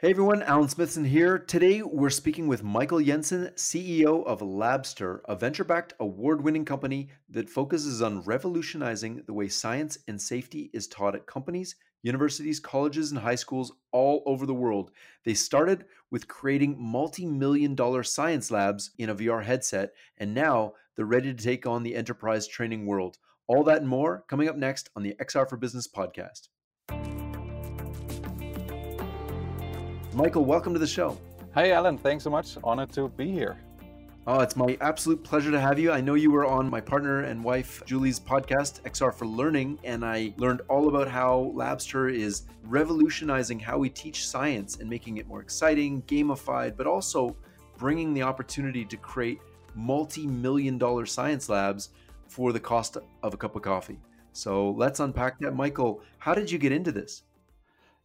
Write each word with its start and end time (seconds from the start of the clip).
Hey 0.00 0.10
everyone, 0.10 0.44
Alan 0.44 0.68
Smithson 0.68 1.06
here. 1.06 1.40
Today 1.40 1.82
we're 1.82 2.08
speaking 2.08 2.46
with 2.46 2.62
Michael 2.62 3.02
Jensen, 3.02 3.50
CEO 3.56 4.24
of 4.24 4.38
Labster, 4.38 5.22
a 5.24 5.34
venture 5.34 5.64
backed 5.64 5.92
award 5.98 6.40
winning 6.40 6.64
company 6.64 7.08
that 7.28 7.50
focuses 7.50 8.00
on 8.00 8.22
revolutionizing 8.22 9.24
the 9.26 9.32
way 9.32 9.48
science 9.48 9.98
and 10.06 10.22
safety 10.22 10.70
is 10.72 10.86
taught 10.86 11.16
at 11.16 11.26
companies, 11.26 11.74
universities, 12.04 12.60
colleges, 12.60 13.10
and 13.10 13.18
high 13.18 13.34
schools 13.34 13.72
all 13.90 14.22
over 14.24 14.46
the 14.46 14.54
world. 14.54 14.92
They 15.24 15.34
started 15.34 15.86
with 16.12 16.28
creating 16.28 16.76
multi 16.78 17.26
million 17.26 17.74
dollar 17.74 18.04
science 18.04 18.52
labs 18.52 18.92
in 18.98 19.10
a 19.10 19.16
VR 19.16 19.42
headset, 19.42 19.94
and 20.16 20.32
now 20.32 20.74
they're 20.94 21.06
ready 21.06 21.34
to 21.34 21.42
take 21.42 21.66
on 21.66 21.82
the 21.82 21.96
enterprise 21.96 22.46
training 22.46 22.86
world. 22.86 23.18
All 23.48 23.64
that 23.64 23.80
and 23.80 23.88
more 23.88 24.22
coming 24.28 24.48
up 24.48 24.54
next 24.54 24.90
on 24.94 25.02
the 25.02 25.16
XR 25.20 25.50
for 25.50 25.56
Business 25.56 25.88
podcast. 25.88 26.50
Michael, 30.18 30.44
welcome 30.44 30.72
to 30.72 30.80
the 30.80 30.86
show. 30.86 31.16
Hi, 31.54 31.70
Alan. 31.70 31.96
Thanks 31.96 32.24
so 32.24 32.30
much. 32.30 32.58
Honored 32.64 32.90
to 32.94 33.08
be 33.08 33.30
here. 33.30 33.56
Oh, 34.26 34.40
it's 34.40 34.56
my 34.56 34.76
absolute 34.80 35.22
pleasure 35.22 35.52
to 35.52 35.60
have 35.60 35.78
you. 35.78 35.92
I 35.92 36.00
know 36.00 36.14
you 36.14 36.32
were 36.32 36.44
on 36.44 36.68
my 36.68 36.80
partner 36.80 37.20
and 37.20 37.44
wife 37.44 37.84
Julie's 37.86 38.18
podcast, 38.18 38.82
XR 38.82 39.14
for 39.14 39.28
Learning, 39.28 39.78
and 39.84 40.04
I 40.04 40.34
learned 40.36 40.62
all 40.68 40.88
about 40.88 41.06
how 41.06 41.52
Labster 41.54 42.12
is 42.12 42.46
revolutionizing 42.64 43.60
how 43.60 43.78
we 43.78 43.88
teach 43.90 44.26
science 44.26 44.78
and 44.78 44.90
making 44.90 45.18
it 45.18 45.28
more 45.28 45.40
exciting, 45.40 46.02
gamified, 46.02 46.76
but 46.76 46.88
also 46.88 47.36
bringing 47.76 48.12
the 48.12 48.22
opportunity 48.22 48.84
to 48.86 48.96
create 48.96 49.38
multi 49.76 50.26
million 50.26 50.78
dollar 50.78 51.06
science 51.06 51.48
labs 51.48 51.90
for 52.26 52.52
the 52.52 52.58
cost 52.58 52.96
of 53.22 53.34
a 53.34 53.36
cup 53.36 53.54
of 53.54 53.62
coffee. 53.62 54.00
So 54.32 54.70
let's 54.72 54.98
unpack 54.98 55.38
that. 55.38 55.54
Michael, 55.54 56.02
how 56.18 56.34
did 56.34 56.50
you 56.50 56.58
get 56.58 56.72
into 56.72 56.90
this? 56.90 57.22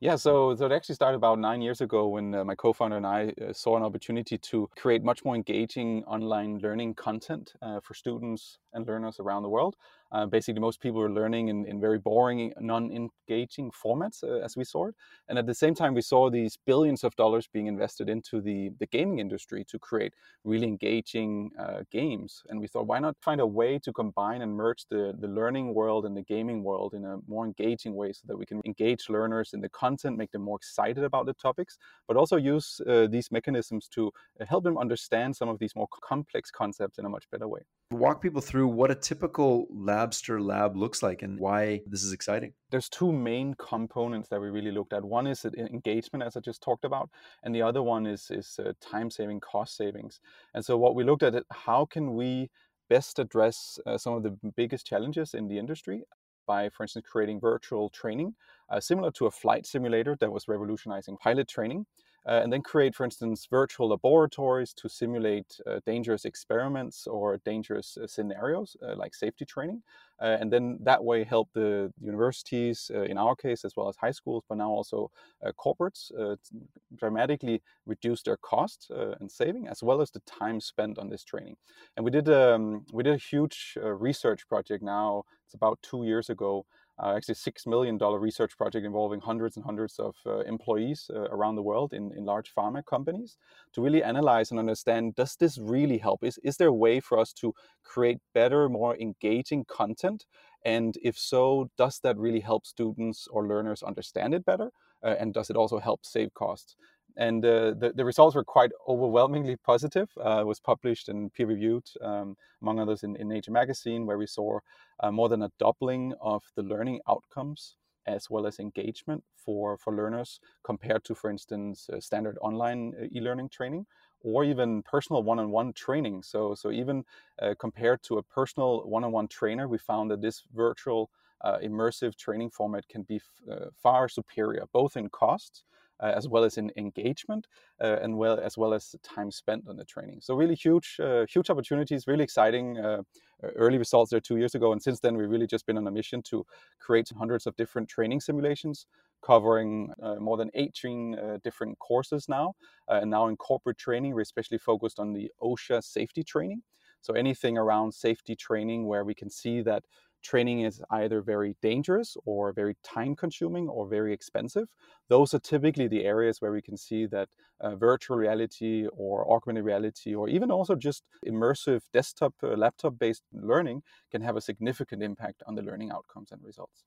Yeah, 0.03 0.17
so, 0.17 0.53
so 0.53 0.66
it 0.66 0.73
actually 0.73 0.95
started 0.95 1.16
about 1.16 1.39
nine 1.39 1.62
years 1.62 1.80
ago 1.80 2.09
when 2.09 2.35
uh, 2.35 2.44
my 2.44 2.55
co-founder 2.55 2.97
and 2.97 3.08
I 3.08 3.33
uh, 3.41 3.53
saw 3.53 3.77
an 3.77 3.83
opportunity 3.83 4.38
to 4.38 4.69
create 4.75 5.02
much 5.02 5.23
more 5.23 5.33
engaging 5.33 6.03
online 6.03 6.58
learning 6.58 6.95
content 6.95 7.53
uh, 7.61 7.80
for 7.80 7.94
students 7.94 8.58
and 8.73 8.86
learners 8.86 9.22
around 9.22 9.44
the 9.44 9.50
world. 9.50 9.77
Uh, 10.14 10.28
basically, 10.28 10.61
most 10.61 10.80
people 10.80 11.02
are 11.02 11.11
learning 11.11 11.47
in, 11.47 11.66
in 11.66 11.81
very 11.81 11.97
boring, 11.97 12.53
non-engaging 12.59 13.72
formats, 13.72 14.23
uh, 14.23 14.45
as 14.45 14.55
we 14.55 14.64
saw 14.64 14.88
it. 14.88 14.95
And 15.28 15.39
at 15.39 15.47
the 15.47 15.55
same 15.55 15.73
time, 15.73 15.95
we 15.95 16.02
saw 16.02 16.30
these 16.30 16.58
billions 16.67 17.03
of 17.03 17.16
dollars 17.16 17.47
being 17.52 17.66
invested 17.66 18.09
into 18.09 18.39
the, 18.39 18.70
the 18.80 18.86
gaming 18.86 19.17
industry 19.17 19.66
to 19.70 19.80
create 19.80 20.14
really 20.44 20.67
engaging 20.67 21.50
uh, 21.58 21.80
games. 21.92 22.44
And 22.50 22.59
we 22.59 22.67
thought, 22.67 22.86
why 22.86 23.00
not 23.00 23.16
find 23.22 23.42
a 23.42 23.47
way 23.47 23.80
to 23.80 23.92
combine 23.92 24.44
and 24.44 24.53
merge 24.55 24.86
the, 24.89 25.16
the 25.20 25.28
learning 25.28 25.73
world 25.73 26.05
and 26.05 26.16
the 26.16 26.22
gaming 26.22 26.64
world 26.64 26.94
in 26.94 27.03
a 27.05 27.17
more 27.27 27.45
engaging 27.45 27.95
way 27.95 28.14
so 28.14 28.22
that 28.27 28.38
we 28.38 28.45
can 28.45 28.61
engage 28.66 29.09
learners 29.09 29.53
in 29.53 29.61
the 29.61 29.70
content, 29.70 30.17
make 30.17 30.31
them 30.31 30.44
more 30.44 30.58
excited 30.58 31.03
about 31.03 31.25
the 31.25 31.33
topics, 31.33 31.80
but 32.08 32.17
also 32.17 32.36
use 32.36 32.80
uh, 32.88 33.08
these 33.09 33.31
mechanisms 33.31 33.88
to 33.88 34.11
uh, 34.39 34.45
help 34.45 34.64
them 34.64 34.77
understand 34.77 35.36
some 35.36 35.50
of 35.50 35.58
these 35.58 35.75
more 35.75 35.88
complex 36.02 36.52
concepts 36.52 37.00
in 37.00 37.05
a 37.05 37.09
much 37.09 37.25
better 37.31 37.48
way. 37.48 37.61
Walk 37.92 38.22
people 38.22 38.42
through 38.42 38.67
what 38.67 38.92
a 38.92 38.95
typical 38.95 39.67
Labster 40.03 40.43
lab 40.43 40.75
looks 40.75 41.01
like 41.01 41.21
and 41.21 41.39
why 41.39 41.81
this 41.85 42.03
is 42.03 42.11
exciting. 42.11 42.53
There's 42.71 42.89
two 42.89 43.11
main 43.11 43.53
components 43.55 44.29
that 44.29 44.41
we 44.41 44.49
really 44.49 44.71
looked 44.71 44.93
at. 44.93 45.03
One 45.03 45.27
is 45.27 45.45
engagement, 45.45 46.23
as 46.23 46.35
I 46.35 46.39
just 46.39 46.61
talked 46.61 46.85
about, 46.85 47.09
and 47.43 47.53
the 47.55 47.61
other 47.61 47.81
one 47.81 48.05
is 48.05 48.29
is 48.29 48.59
uh, 48.59 48.73
time 48.81 49.09
saving, 49.09 49.39
cost 49.39 49.77
savings. 49.77 50.19
And 50.53 50.63
so 50.63 50.77
what 50.77 50.95
we 50.95 51.03
looked 51.03 51.23
at, 51.23 51.43
how 51.51 51.85
can 51.85 52.15
we 52.15 52.49
best 52.89 53.19
address 53.19 53.79
uh, 53.85 53.97
some 53.97 54.13
of 54.13 54.23
the 54.23 54.37
biggest 54.55 54.85
challenges 54.85 55.33
in 55.33 55.47
the 55.47 55.57
industry 55.57 56.03
by, 56.45 56.69
for 56.69 56.83
instance, 56.83 57.05
creating 57.09 57.39
virtual 57.39 57.89
training, 57.89 58.35
uh, 58.69 58.79
similar 58.79 59.11
to 59.11 59.27
a 59.27 59.31
flight 59.31 59.65
simulator 59.65 60.17
that 60.19 60.31
was 60.31 60.47
revolutionizing 60.47 61.17
pilot 61.17 61.47
training 61.47 61.85
uh, 62.25 62.39
and 62.41 62.53
then 62.53 62.61
create, 62.61 62.95
for 62.95 63.03
instance, 63.03 63.47
virtual 63.49 63.89
laboratories 63.89 64.73
to 64.73 64.88
simulate 64.88 65.59
uh, 65.67 65.79
dangerous 65.85 66.25
experiments 66.25 67.05
or 67.05 67.37
dangerous 67.45 67.98
uh, 67.98 68.08
scenarios 68.08 68.77
uh, 68.81 68.95
like 68.95 69.14
safety 69.14 69.45
training. 69.45 69.81
Uh, 70.21 70.37
and 70.39 70.53
then 70.53 70.77
that 70.81 71.03
way 71.03 71.23
help 71.23 71.49
the 71.53 71.92
universities, 71.99 72.89
uh, 72.93 73.02
in 73.02 73.17
our 73.17 73.36
case, 73.36 73.65
as 73.65 73.75
well 73.75 73.89
as 73.89 73.98
high 73.98 74.11
schools, 74.11 74.43
but 74.48 74.58
now 74.58 74.70
also 74.70 75.11
corporates, 75.59 76.11
dramatically 76.95 77.61
reduce 77.86 78.21
their 78.21 78.37
cost 78.37 78.89
and 79.19 79.30
saving, 79.30 79.67
as 79.67 79.83
well 79.83 79.99
as 79.99 80.11
the 80.11 80.21
time 80.21 80.61
spent 80.61 80.98
on 80.98 81.09
this 81.09 81.25
training. 81.25 81.58
And 81.98 82.05
we 82.05 82.11
did 82.11 82.30
um, 82.30 82.86
we 82.93 83.03
did 83.03 83.15
a 83.15 83.17
huge 83.17 83.77
research 83.81 84.48
project 84.48 84.81
now. 84.81 85.23
It's 85.45 85.55
about 85.55 85.80
two 85.81 86.05
years 86.05 86.30
ago 86.30 86.65
uh, 87.02 87.14
actually 87.15 87.36
six 87.36 87.65
million 87.65 87.98
dollar 87.98 88.20
research 88.20 88.58
project 88.58 88.86
involving 88.86 89.20
hundreds 89.20 89.55
and 89.55 89.65
hundreds 89.65 89.99
of 89.99 90.15
uh, 90.26 90.39
employees 90.42 91.09
uh, 91.14 91.21
around 91.31 91.55
the 91.55 91.61
world 91.61 91.93
in, 91.93 92.11
in 92.15 92.26
large 92.26 92.54
pharma 92.54 92.86
companies 92.86 93.37
to 93.73 93.81
really 93.81 94.04
analyze 94.04 94.52
and 94.52 94.59
understand 94.59 95.15
does 95.15 95.36
this 95.36 95.58
really 95.58 95.98
help? 95.98 96.23
Is, 96.23 96.39
is 96.43 96.58
there 96.58 96.67
a 96.67 96.73
way 96.73 96.99
for 96.99 97.17
us 97.17 97.33
to 97.33 97.54
create 97.83 98.20
better 98.33 98.70
more 98.70 98.95
engaging 98.98 99.65
content? 99.65 100.26
And 100.65 100.98
if 101.04 101.17
so 101.17 101.70
does 101.77 101.99
that 102.04 102.17
really 102.17 102.39
help 102.39 102.65
students 102.65 103.27
or 103.30 103.48
learners 103.48 103.83
understand 103.83 104.33
it 104.33 104.45
better? 104.45 104.71
Uh, 105.04 105.15
and 105.20 105.33
does 105.33 105.49
it 105.49 105.58
also 105.58 105.80
help 105.80 106.05
save 106.05 106.33
costs 106.33 106.75
and 107.17 107.45
uh, 107.45 107.73
the, 107.77 107.93
the 107.95 108.05
results 108.05 108.35
were 108.35 108.43
quite 108.43 108.71
overwhelmingly 108.87 109.55
positive. 109.55 110.09
Uh, 110.17 110.39
it 110.41 110.47
was 110.47 110.59
published 110.59 111.09
and 111.09 111.33
peer 111.33 111.47
reviewed, 111.47 111.87
um, 112.01 112.35
among 112.61 112.79
others, 112.79 113.03
in, 113.03 113.15
in, 113.17 113.27
Nature 113.27 113.51
magazine, 113.51 114.05
where 114.05 114.17
we 114.17 114.27
saw 114.27 114.59
uh, 114.99 115.11
more 115.11 115.29
than 115.29 115.43
a 115.43 115.51
doubling 115.59 116.13
of 116.21 116.43
the 116.55 116.63
learning 116.63 116.99
outcomes 117.07 117.75
as 118.05 118.29
well 118.29 118.45
as 118.45 118.59
engagement 118.59 119.23
for, 119.37 119.77
for 119.77 119.95
learners 119.95 120.39
compared 120.63 121.03
to, 121.05 121.15
for 121.15 121.29
instance, 121.29 121.89
uh, 121.93 121.99
standard 121.99 122.37
online 122.41 122.93
uh, 122.99 123.05
e-learning 123.13 123.47
training 123.47 123.85
or 124.21 124.43
even 124.43 124.81
personal 124.83 125.23
one-on-one 125.23 125.71
training. 125.73 126.21
So, 126.23 126.53
so 126.55 126.71
even 126.71 127.05
uh, 127.41 127.53
compared 127.59 128.01
to 128.03 128.18
a 128.18 128.24
personal 128.24 128.81
one-on-one 128.88 129.27
trainer, 129.27 129.68
we 129.68 129.77
found 129.77 130.12
that 130.12 130.21
this 130.21 130.44
virtual 130.53 131.09
immersive 131.62 132.15
training 132.15 132.50
format 132.50 132.88
can 132.88 133.03
be 133.03 133.18
f- 133.18 133.68
far 133.81 134.07
superior, 134.07 134.63
both 134.71 134.95
in 134.95 135.09
cost 135.09 135.63
uh, 135.65 135.82
as 136.07 136.27
well 136.27 136.44
as 136.44 136.57
in 136.57 136.71
engagement 136.77 137.47
uh, 137.81 137.97
and 138.01 138.18
well 138.18 138.39
as 138.39 138.57
well 138.57 138.74
as 138.74 138.95
time 139.03 139.31
spent 139.31 139.68
on 139.68 139.77
the 139.77 139.86
training. 139.86 140.19
So 140.21 140.36
really 140.36 140.56
huge, 140.56 140.97
uh, 141.01 141.25
huge 141.25 141.50
opportunities, 141.50 142.07
really 142.07 142.24
exciting. 142.24 142.77
early 143.56 143.77
results 143.77 144.09
there 144.09 144.21
two 144.21 144.38
years 144.38 144.56
ago, 144.56 144.71
and 144.71 144.81
since 144.81 145.01
then 145.01 145.18
we've 145.18 145.30
really 145.30 145.47
just 145.47 145.65
been 145.65 145.77
on 145.77 145.86
a 145.86 145.92
mission 145.92 146.21
to 146.21 146.45
create 146.80 147.12
hundreds 147.18 147.45
of 147.45 147.53
different 147.57 147.89
training 147.89 148.21
simulations 148.21 148.88
covering 149.24 149.92
uh, 150.01 150.15
more 150.15 150.38
than 150.38 150.51
18 150.53 151.15
uh, 151.15 151.38
different 151.44 151.80
courses 151.80 152.27
now. 152.27 152.53
Uh, 152.89 153.00
and 153.01 153.09
now 153.09 153.27
in 153.27 153.38
corporate 153.38 153.77
training, 153.77 154.13
we're 154.13 154.21
especially 154.21 154.57
focused 154.57 155.00
on 155.00 155.13
the 155.13 155.31
OSHA 155.42 155.83
safety 155.83 156.24
training. 156.24 156.62
So 157.01 157.13
anything 157.13 157.57
around 157.57 157.94
safety 157.94 158.36
training 158.36 158.86
where 158.86 159.03
we 159.03 159.13
can 159.13 159.30
see 159.30 159.62
that 159.62 159.83
training 160.24 160.62
is 160.62 160.81
either 160.92 161.22
very 161.22 161.56
dangerous 161.62 162.18
or 162.25 162.54
very 162.54 162.75
time 162.84 163.16
consuming 163.16 163.68
or 163.68 163.88
very 163.88 164.13
expensive. 164.13 164.68
Those 165.10 165.34
are 165.34 165.39
typically 165.39 165.88
the 165.88 166.06
areas 166.06 166.42
where 166.42 166.51
we 166.51 166.62
can 166.62 166.78
see 166.78 167.06
that 167.07 167.30
uh, 167.60 167.75
virtual 167.75 168.18
reality 168.18 168.88
or 168.94 169.30
augmented 169.31 169.66
reality 169.66 170.16
or 170.16 170.30
even 170.30 170.50
also 170.50 170.75
just 170.75 171.04
immersive 171.28 171.81
desktop, 171.92 172.34
uh, 172.44 172.48
laptop 172.48 172.98
based 172.98 173.24
learning 173.31 173.84
can 174.12 174.22
have 174.22 174.38
a 174.38 174.42
significant 174.42 175.04
impact 175.04 175.44
on 175.48 175.56
the 175.56 175.62
learning 175.62 175.92
outcomes 175.92 176.31
and 176.31 176.42
results. 176.44 176.84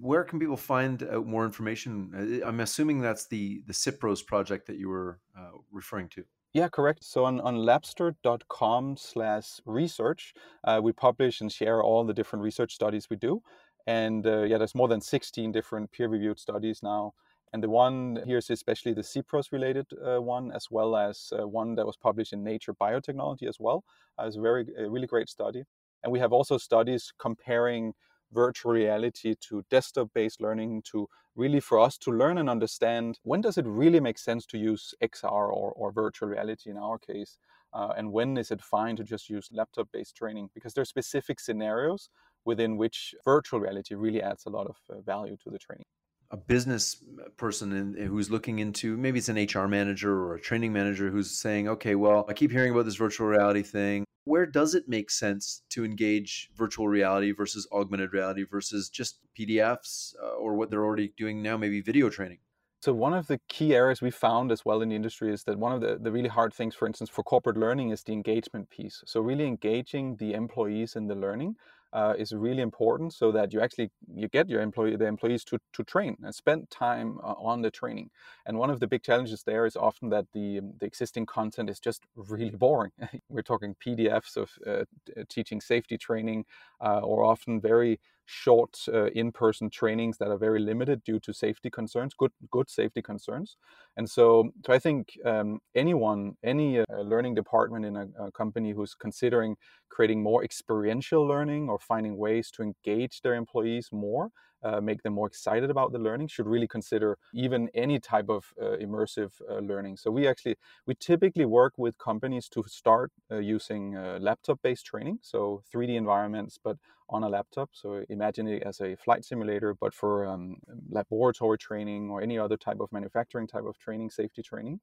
Where 0.00 0.24
can 0.24 0.38
people 0.38 0.56
find 0.56 1.02
out 1.02 1.26
more 1.26 1.44
information? 1.44 2.40
Uh, 2.42 2.46
I'm 2.46 2.60
assuming 2.60 3.00
that's 3.00 3.26
the 3.26 3.62
the 3.66 3.72
CIPROS 3.72 4.24
project 4.24 4.66
that 4.68 4.76
you 4.76 4.88
were 4.88 5.18
uh, 5.36 5.58
referring 5.70 6.08
to. 6.10 6.24
Yeah, 6.52 6.68
correct. 6.68 7.02
So 7.04 7.24
on, 7.24 7.40
on 7.40 7.56
labster.com 7.56 8.96
slash 8.98 9.60
research, 9.64 10.34
uh, 10.64 10.80
we 10.82 10.92
publish 10.92 11.40
and 11.40 11.50
share 11.50 11.82
all 11.82 12.04
the 12.04 12.12
different 12.12 12.42
research 12.42 12.74
studies 12.74 13.08
we 13.08 13.16
do. 13.16 13.42
And 13.86 14.26
uh, 14.26 14.42
yeah, 14.42 14.58
there's 14.58 14.74
more 14.74 14.88
than 14.88 15.00
16 15.00 15.50
different 15.50 15.90
peer-reviewed 15.92 16.38
studies 16.38 16.80
now. 16.82 17.14
And 17.54 17.62
the 17.62 17.70
one 17.70 18.22
here 18.26 18.38
is 18.38 18.50
especially 18.50 18.92
the 18.92 19.02
CIPROS 19.02 19.50
related 19.50 19.86
uh, 20.04 20.20
one, 20.20 20.52
as 20.52 20.68
well 20.70 20.94
as 20.94 21.32
uh, 21.38 21.48
one 21.48 21.74
that 21.76 21.86
was 21.86 21.96
published 21.96 22.32
in 22.34 22.44
Nature 22.44 22.74
Biotechnology 22.74 23.48
as 23.48 23.56
well. 23.58 23.84
Uh, 24.18 24.26
it's 24.26 24.36
a 24.36 24.40
very, 24.40 24.66
a 24.78 24.88
really 24.88 25.06
great 25.06 25.28
study. 25.30 25.64
And 26.02 26.12
we 26.12 26.18
have 26.18 26.32
also 26.32 26.58
studies 26.58 27.12
comparing 27.18 27.94
virtual 28.32 28.72
reality 28.72 29.34
to 29.48 29.64
desktop 29.70 30.10
based 30.14 30.40
learning 30.40 30.82
to 30.82 31.08
really 31.34 31.60
for 31.60 31.80
us 31.80 31.96
to 31.98 32.10
learn 32.10 32.38
and 32.38 32.50
understand 32.50 33.18
when 33.22 33.40
does 33.40 33.58
it 33.58 33.66
really 33.66 34.00
make 34.00 34.18
sense 34.18 34.44
to 34.46 34.58
use 34.58 34.94
XR 35.02 35.30
or, 35.30 35.72
or 35.72 35.92
virtual 35.92 36.28
reality 36.28 36.70
in 36.70 36.76
our 36.76 36.98
case, 36.98 37.38
uh, 37.72 37.92
and 37.96 38.12
when 38.12 38.36
is 38.36 38.50
it 38.50 38.60
fine 38.60 38.96
to 38.96 39.04
just 39.04 39.30
use 39.30 39.48
laptop 39.52 39.88
based 39.92 40.16
training 40.16 40.50
because 40.54 40.74
there 40.74 40.82
are 40.82 40.86
specific 40.86 41.40
scenarios 41.40 42.10
within 42.44 42.76
which 42.76 43.14
virtual 43.24 43.60
reality 43.60 43.94
really 43.94 44.22
adds 44.22 44.44
a 44.46 44.50
lot 44.50 44.66
of 44.66 44.76
uh, 44.90 45.00
value 45.00 45.36
to 45.42 45.50
the 45.50 45.58
training 45.58 45.86
a 46.32 46.36
business 46.36 46.96
person 47.36 47.72
in, 47.72 48.06
who's 48.06 48.30
looking 48.30 48.58
into 48.58 48.96
maybe 48.96 49.18
it's 49.18 49.28
an 49.28 49.36
HR 49.36 49.68
manager 49.68 50.12
or 50.12 50.34
a 50.34 50.40
training 50.40 50.72
manager 50.72 51.10
who's 51.10 51.30
saying, 51.30 51.68
okay, 51.68 51.94
well, 51.94 52.24
I 52.26 52.32
keep 52.32 52.50
hearing 52.50 52.72
about 52.72 52.86
this 52.86 52.96
virtual 52.96 53.26
reality 53.26 53.62
thing. 53.62 54.04
Where 54.24 54.46
does 54.46 54.74
it 54.74 54.88
make 54.88 55.10
sense 55.10 55.62
to 55.70 55.84
engage 55.84 56.50
virtual 56.56 56.86
reality 56.86 57.32
versus 57.32 57.66
augmented 57.72 58.12
reality 58.12 58.44
versus 58.44 58.88
just 58.88 59.18
PDFs 59.38 60.14
uh, 60.22 60.34
or 60.34 60.54
what 60.54 60.70
they're 60.70 60.84
already 60.84 61.12
doing 61.16 61.42
now, 61.42 61.56
maybe 61.56 61.80
video 61.80 62.08
training? 62.08 62.38
So 62.80 62.92
one 62.92 63.14
of 63.14 63.28
the 63.28 63.40
key 63.48 63.74
areas 63.74 64.00
we 64.00 64.10
found 64.10 64.50
as 64.50 64.64
well 64.64 64.82
in 64.82 64.88
the 64.88 64.96
industry 64.96 65.32
is 65.32 65.44
that 65.44 65.58
one 65.58 65.72
of 65.72 65.80
the, 65.80 65.98
the 66.00 66.10
really 66.10 66.28
hard 66.28 66.52
things, 66.52 66.74
for 66.74 66.86
instance, 66.86 67.10
for 67.10 67.22
corporate 67.22 67.56
learning 67.56 67.90
is 67.90 68.02
the 68.02 68.12
engagement 68.12 68.70
piece. 68.70 69.02
So 69.06 69.20
really 69.20 69.46
engaging 69.46 70.16
the 70.16 70.34
employees 70.34 70.96
in 70.96 71.06
the 71.06 71.14
learning 71.14 71.56
uh, 71.92 72.14
is 72.18 72.32
really 72.32 72.62
important 72.62 73.12
so 73.12 73.30
that 73.32 73.52
you 73.52 73.60
actually 73.60 73.90
you 74.14 74.28
get 74.28 74.48
your 74.48 74.62
employee 74.62 74.96
the 74.96 75.06
employees 75.06 75.44
to, 75.44 75.58
to 75.72 75.84
train 75.84 76.16
and 76.22 76.34
spend 76.34 76.70
time 76.70 77.18
uh, 77.22 77.34
on 77.38 77.62
the 77.62 77.70
training. 77.70 78.10
And 78.46 78.58
one 78.58 78.70
of 78.70 78.80
the 78.80 78.86
big 78.86 79.02
challenges 79.02 79.42
there 79.42 79.66
is 79.66 79.76
often 79.76 80.08
that 80.10 80.26
the 80.32 80.58
um, 80.58 80.72
the 80.78 80.86
existing 80.86 81.26
content 81.26 81.68
is 81.70 81.80
just 81.80 82.04
really 82.16 82.50
boring. 82.50 82.92
We're 83.28 83.42
talking 83.42 83.74
pdfs 83.84 84.36
of 84.36 84.50
uh, 84.66 84.84
teaching 85.28 85.60
safety 85.60 85.98
training 85.98 86.44
uh, 86.80 87.00
or 87.00 87.24
often 87.24 87.60
very 87.60 88.00
short 88.32 88.78
uh, 88.88 89.10
in-person 89.10 89.68
trainings 89.68 90.16
that 90.18 90.28
are 90.28 90.38
very 90.38 90.58
limited 90.58 91.04
due 91.04 91.20
to 91.20 91.32
safety 91.34 91.68
concerns, 91.68 92.14
good 92.14 92.32
good 92.50 92.70
safety 92.70 93.02
concerns. 93.02 93.56
And 93.96 94.08
so, 94.08 94.50
so 94.64 94.72
I 94.72 94.78
think 94.78 95.18
um, 95.26 95.60
anyone, 95.74 96.36
any 96.42 96.80
uh, 96.80 96.84
learning 97.04 97.34
department 97.34 97.84
in 97.84 97.96
a, 97.96 98.06
a, 98.18 98.32
company 98.32 98.72
who's 98.72 98.94
considering 98.94 99.56
creating 99.90 100.22
more 100.22 100.42
experiential 100.42 101.26
learning 101.26 101.68
or 101.68 101.78
finding 101.78 102.16
ways 102.16 102.50
to 102.52 102.62
engage 102.62 103.20
their 103.20 103.34
employees 103.34 103.90
more 103.92 104.30
uh, 104.62 104.80
make 104.80 105.02
them 105.02 105.14
more 105.14 105.26
excited 105.26 105.70
about 105.70 105.92
the 105.92 105.98
learning 105.98 106.28
should 106.28 106.46
really 106.46 106.68
consider 106.68 107.18
even 107.32 107.68
any 107.74 107.98
type 107.98 108.28
of 108.28 108.52
uh, 108.60 108.76
immersive 108.80 109.32
uh, 109.50 109.58
learning. 109.58 109.96
So 109.96 110.10
we 110.10 110.26
actually 110.26 110.56
we 110.86 110.94
typically 110.94 111.44
work 111.44 111.74
with 111.76 111.98
companies 111.98 112.48
to 112.50 112.64
start 112.66 113.12
uh, 113.30 113.38
using 113.38 113.96
uh, 113.96 114.18
laptop 114.20 114.60
based 114.62 114.86
training 114.86 115.18
so 115.22 115.62
3d 115.72 115.96
environments 115.96 116.58
but 116.62 116.76
on 117.08 117.22
a 117.24 117.28
laptop. 117.28 117.70
So 117.72 118.04
imagine 118.08 118.48
it 118.48 118.62
as 118.62 118.80
a 118.80 118.96
flight 118.96 119.24
simulator 119.24 119.74
but 119.74 119.92
for 119.92 120.26
um, 120.26 120.56
laboratory 120.90 121.58
training 121.58 122.10
or 122.10 122.22
any 122.22 122.38
other 122.38 122.56
type 122.56 122.80
of 122.80 122.90
manufacturing 122.92 123.46
type 123.46 123.64
of 123.64 123.78
training 123.78 124.10
safety 124.10 124.42
training 124.42 124.80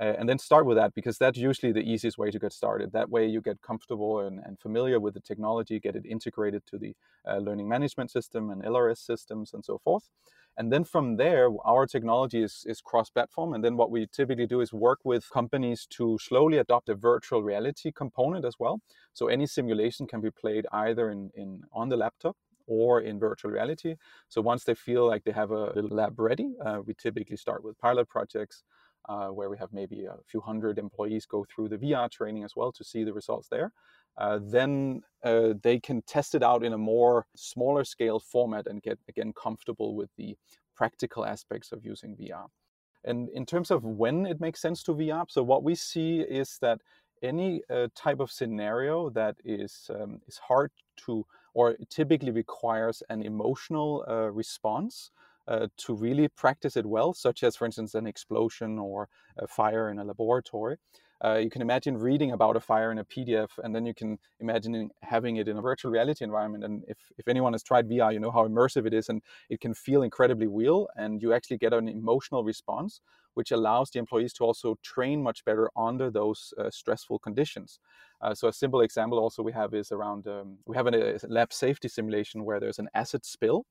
uh, 0.00 0.14
and 0.18 0.28
then 0.28 0.38
start 0.38 0.66
with 0.66 0.76
that 0.76 0.94
because 0.94 1.18
that's 1.18 1.38
usually 1.38 1.72
the 1.72 1.80
easiest 1.80 2.18
way 2.18 2.30
to 2.30 2.38
get 2.38 2.52
started. 2.52 2.92
That 2.92 3.10
way, 3.10 3.26
you 3.26 3.40
get 3.40 3.60
comfortable 3.62 4.20
and, 4.20 4.40
and 4.44 4.58
familiar 4.58 5.00
with 5.00 5.14
the 5.14 5.20
technology, 5.20 5.78
get 5.80 5.96
it 5.96 6.04
integrated 6.06 6.66
to 6.66 6.78
the 6.78 6.94
uh, 7.26 7.38
learning 7.38 7.68
management 7.68 8.10
system 8.10 8.50
and 8.50 8.62
LRS 8.62 8.98
systems 8.98 9.52
and 9.52 9.64
so 9.64 9.78
forth. 9.78 10.08
And 10.56 10.72
then 10.72 10.84
from 10.84 11.16
there, 11.16 11.48
our 11.64 11.86
technology 11.86 12.42
is, 12.42 12.64
is 12.66 12.80
cross 12.80 13.08
platform. 13.08 13.54
And 13.54 13.64
then 13.64 13.76
what 13.76 13.90
we 13.90 14.06
typically 14.06 14.46
do 14.46 14.60
is 14.60 14.72
work 14.72 14.98
with 15.04 15.30
companies 15.30 15.86
to 15.90 16.18
slowly 16.20 16.58
adopt 16.58 16.88
a 16.88 16.94
virtual 16.94 17.42
reality 17.42 17.92
component 17.92 18.44
as 18.44 18.56
well. 18.58 18.80
So 19.12 19.28
any 19.28 19.46
simulation 19.46 20.06
can 20.06 20.20
be 20.20 20.30
played 20.30 20.66
either 20.72 21.10
in, 21.10 21.30
in 21.34 21.62
on 21.72 21.88
the 21.88 21.96
laptop 21.96 22.36
or 22.66 23.00
in 23.00 23.18
virtual 23.18 23.50
reality. 23.50 23.96
So 24.28 24.40
once 24.40 24.64
they 24.64 24.74
feel 24.74 25.06
like 25.06 25.24
they 25.24 25.32
have 25.32 25.50
a 25.50 25.72
lab 25.80 26.18
ready, 26.18 26.52
uh, 26.64 26.80
we 26.84 26.94
typically 26.94 27.36
start 27.36 27.64
with 27.64 27.78
pilot 27.78 28.08
projects 28.08 28.62
uh, 29.08 29.28
where 29.28 29.50
we 29.50 29.58
have 29.58 29.72
maybe 29.72 30.04
a 30.04 30.16
few 30.26 30.40
hundred 30.40 30.78
employees 30.78 31.26
go 31.26 31.44
through 31.52 31.68
the 31.68 31.78
VR 31.78 32.10
training 32.10 32.44
as 32.44 32.54
well 32.56 32.72
to 32.72 32.84
see 32.84 33.04
the 33.04 33.12
results 33.12 33.48
there. 33.48 33.72
Uh, 34.18 34.38
then 34.42 35.02
uh, 35.24 35.54
they 35.62 35.78
can 35.78 36.02
test 36.02 36.34
it 36.34 36.42
out 36.42 36.64
in 36.64 36.72
a 36.72 36.78
more 36.78 37.26
smaller 37.36 37.84
scale 37.84 38.20
format 38.20 38.66
and 38.66 38.82
get 38.82 38.98
again 39.08 39.32
comfortable 39.32 39.94
with 39.94 40.10
the 40.16 40.36
practical 40.76 41.24
aspects 41.24 41.72
of 41.72 41.84
using 41.84 42.16
VR. 42.16 42.46
And 43.04 43.28
in 43.30 43.46
terms 43.46 43.70
of 43.70 43.84
when 43.84 44.26
it 44.26 44.40
makes 44.40 44.60
sense 44.60 44.82
to 44.84 44.92
VR, 44.92 45.24
so 45.28 45.42
what 45.42 45.62
we 45.62 45.74
see 45.74 46.20
is 46.20 46.58
that 46.60 46.80
any 47.22 47.62
uh, 47.70 47.88
type 47.94 48.20
of 48.20 48.30
scenario 48.30 49.10
that 49.10 49.36
is 49.44 49.90
um, 49.94 50.20
is 50.26 50.38
hard 50.38 50.70
to 51.04 51.24
or 51.54 51.76
typically 51.88 52.30
requires 52.30 53.02
an 53.08 53.22
emotional 53.22 54.04
uh, 54.08 54.30
response 54.30 55.10
uh, 55.50 55.66
to 55.76 55.94
really 55.94 56.28
practice 56.28 56.76
it 56.76 56.86
well, 56.86 57.12
such 57.12 57.42
as, 57.42 57.56
for 57.56 57.66
instance, 57.66 57.94
an 57.94 58.06
explosion 58.06 58.78
or 58.78 59.08
a 59.36 59.48
fire 59.48 59.90
in 59.90 59.98
a 59.98 60.04
laboratory. 60.04 60.76
Uh, 61.22 61.34
you 61.34 61.50
can 61.50 61.60
imagine 61.60 61.98
reading 61.98 62.32
about 62.32 62.56
a 62.56 62.60
fire 62.60 62.90
in 62.92 62.98
a 62.98 63.04
PDF, 63.04 63.50
and 63.62 63.74
then 63.74 63.84
you 63.84 63.92
can 63.92 64.18
imagine 64.38 64.90
having 65.02 65.36
it 65.36 65.48
in 65.48 65.58
a 65.58 65.60
virtual 65.60 65.90
reality 65.90 66.24
environment. 66.24 66.64
And 66.64 66.82
if, 66.88 66.96
if 67.18 67.28
anyone 67.28 67.52
has 67.52 67.62
tried 67.62 67.88
VR, 67.88 68.12
you 68.12 68.20
know 68.20 68.30
how 68.30 68.46
immersive 68.48 68.86
it 68.86 68.94
is, 68.94 69.10
and 69.10 69.20
it 69.50 69.60
can 69.60 69.74
feel 69.74 70.02
incredibly 70.02 70.46
real, 70.46 70.88
and 70.96 71.20
you 71.20 71.34
actually 71.34 71.58
get 71.58 71.74
an 71.74 71.88
emotional 71.88 72.42
response, 72.42 73.02
which 73.34 73.50
allows 73.50 73.90
the 73.90 73.98
employees 73.98 74.32
to 74.34 74.44
also 74.44 74.78
train 74.82 75.22
much 75.22 75.44
better 75.44 75.68
under 75.76 76.10
those 76.10 76.54
uh, 76.58 76.70
stressful 76.70 77.18
conditions. 77.18 77.80
Uh, 78.22 78.34
so 78.34 78.48
a 78.48 78.52
simple 78.52 78.80
example 78.80 79.18
also 79.18 79.42
we 79.42 79.52
have 79.52 79.74
is 79.74 79.92
around 79.92 80.26
um, 80.26 80.58
we 80.66 80.76
have 80.76 80.86
a 80.86 81.18
lab 81.28 81.52
safety 81.52 81.88
simulation 81.88 82.44
where 82.44 82.60
there's 82.60 82.78
an 82.78 82.88
acid 82.94 83.24
spill 83.24 83.66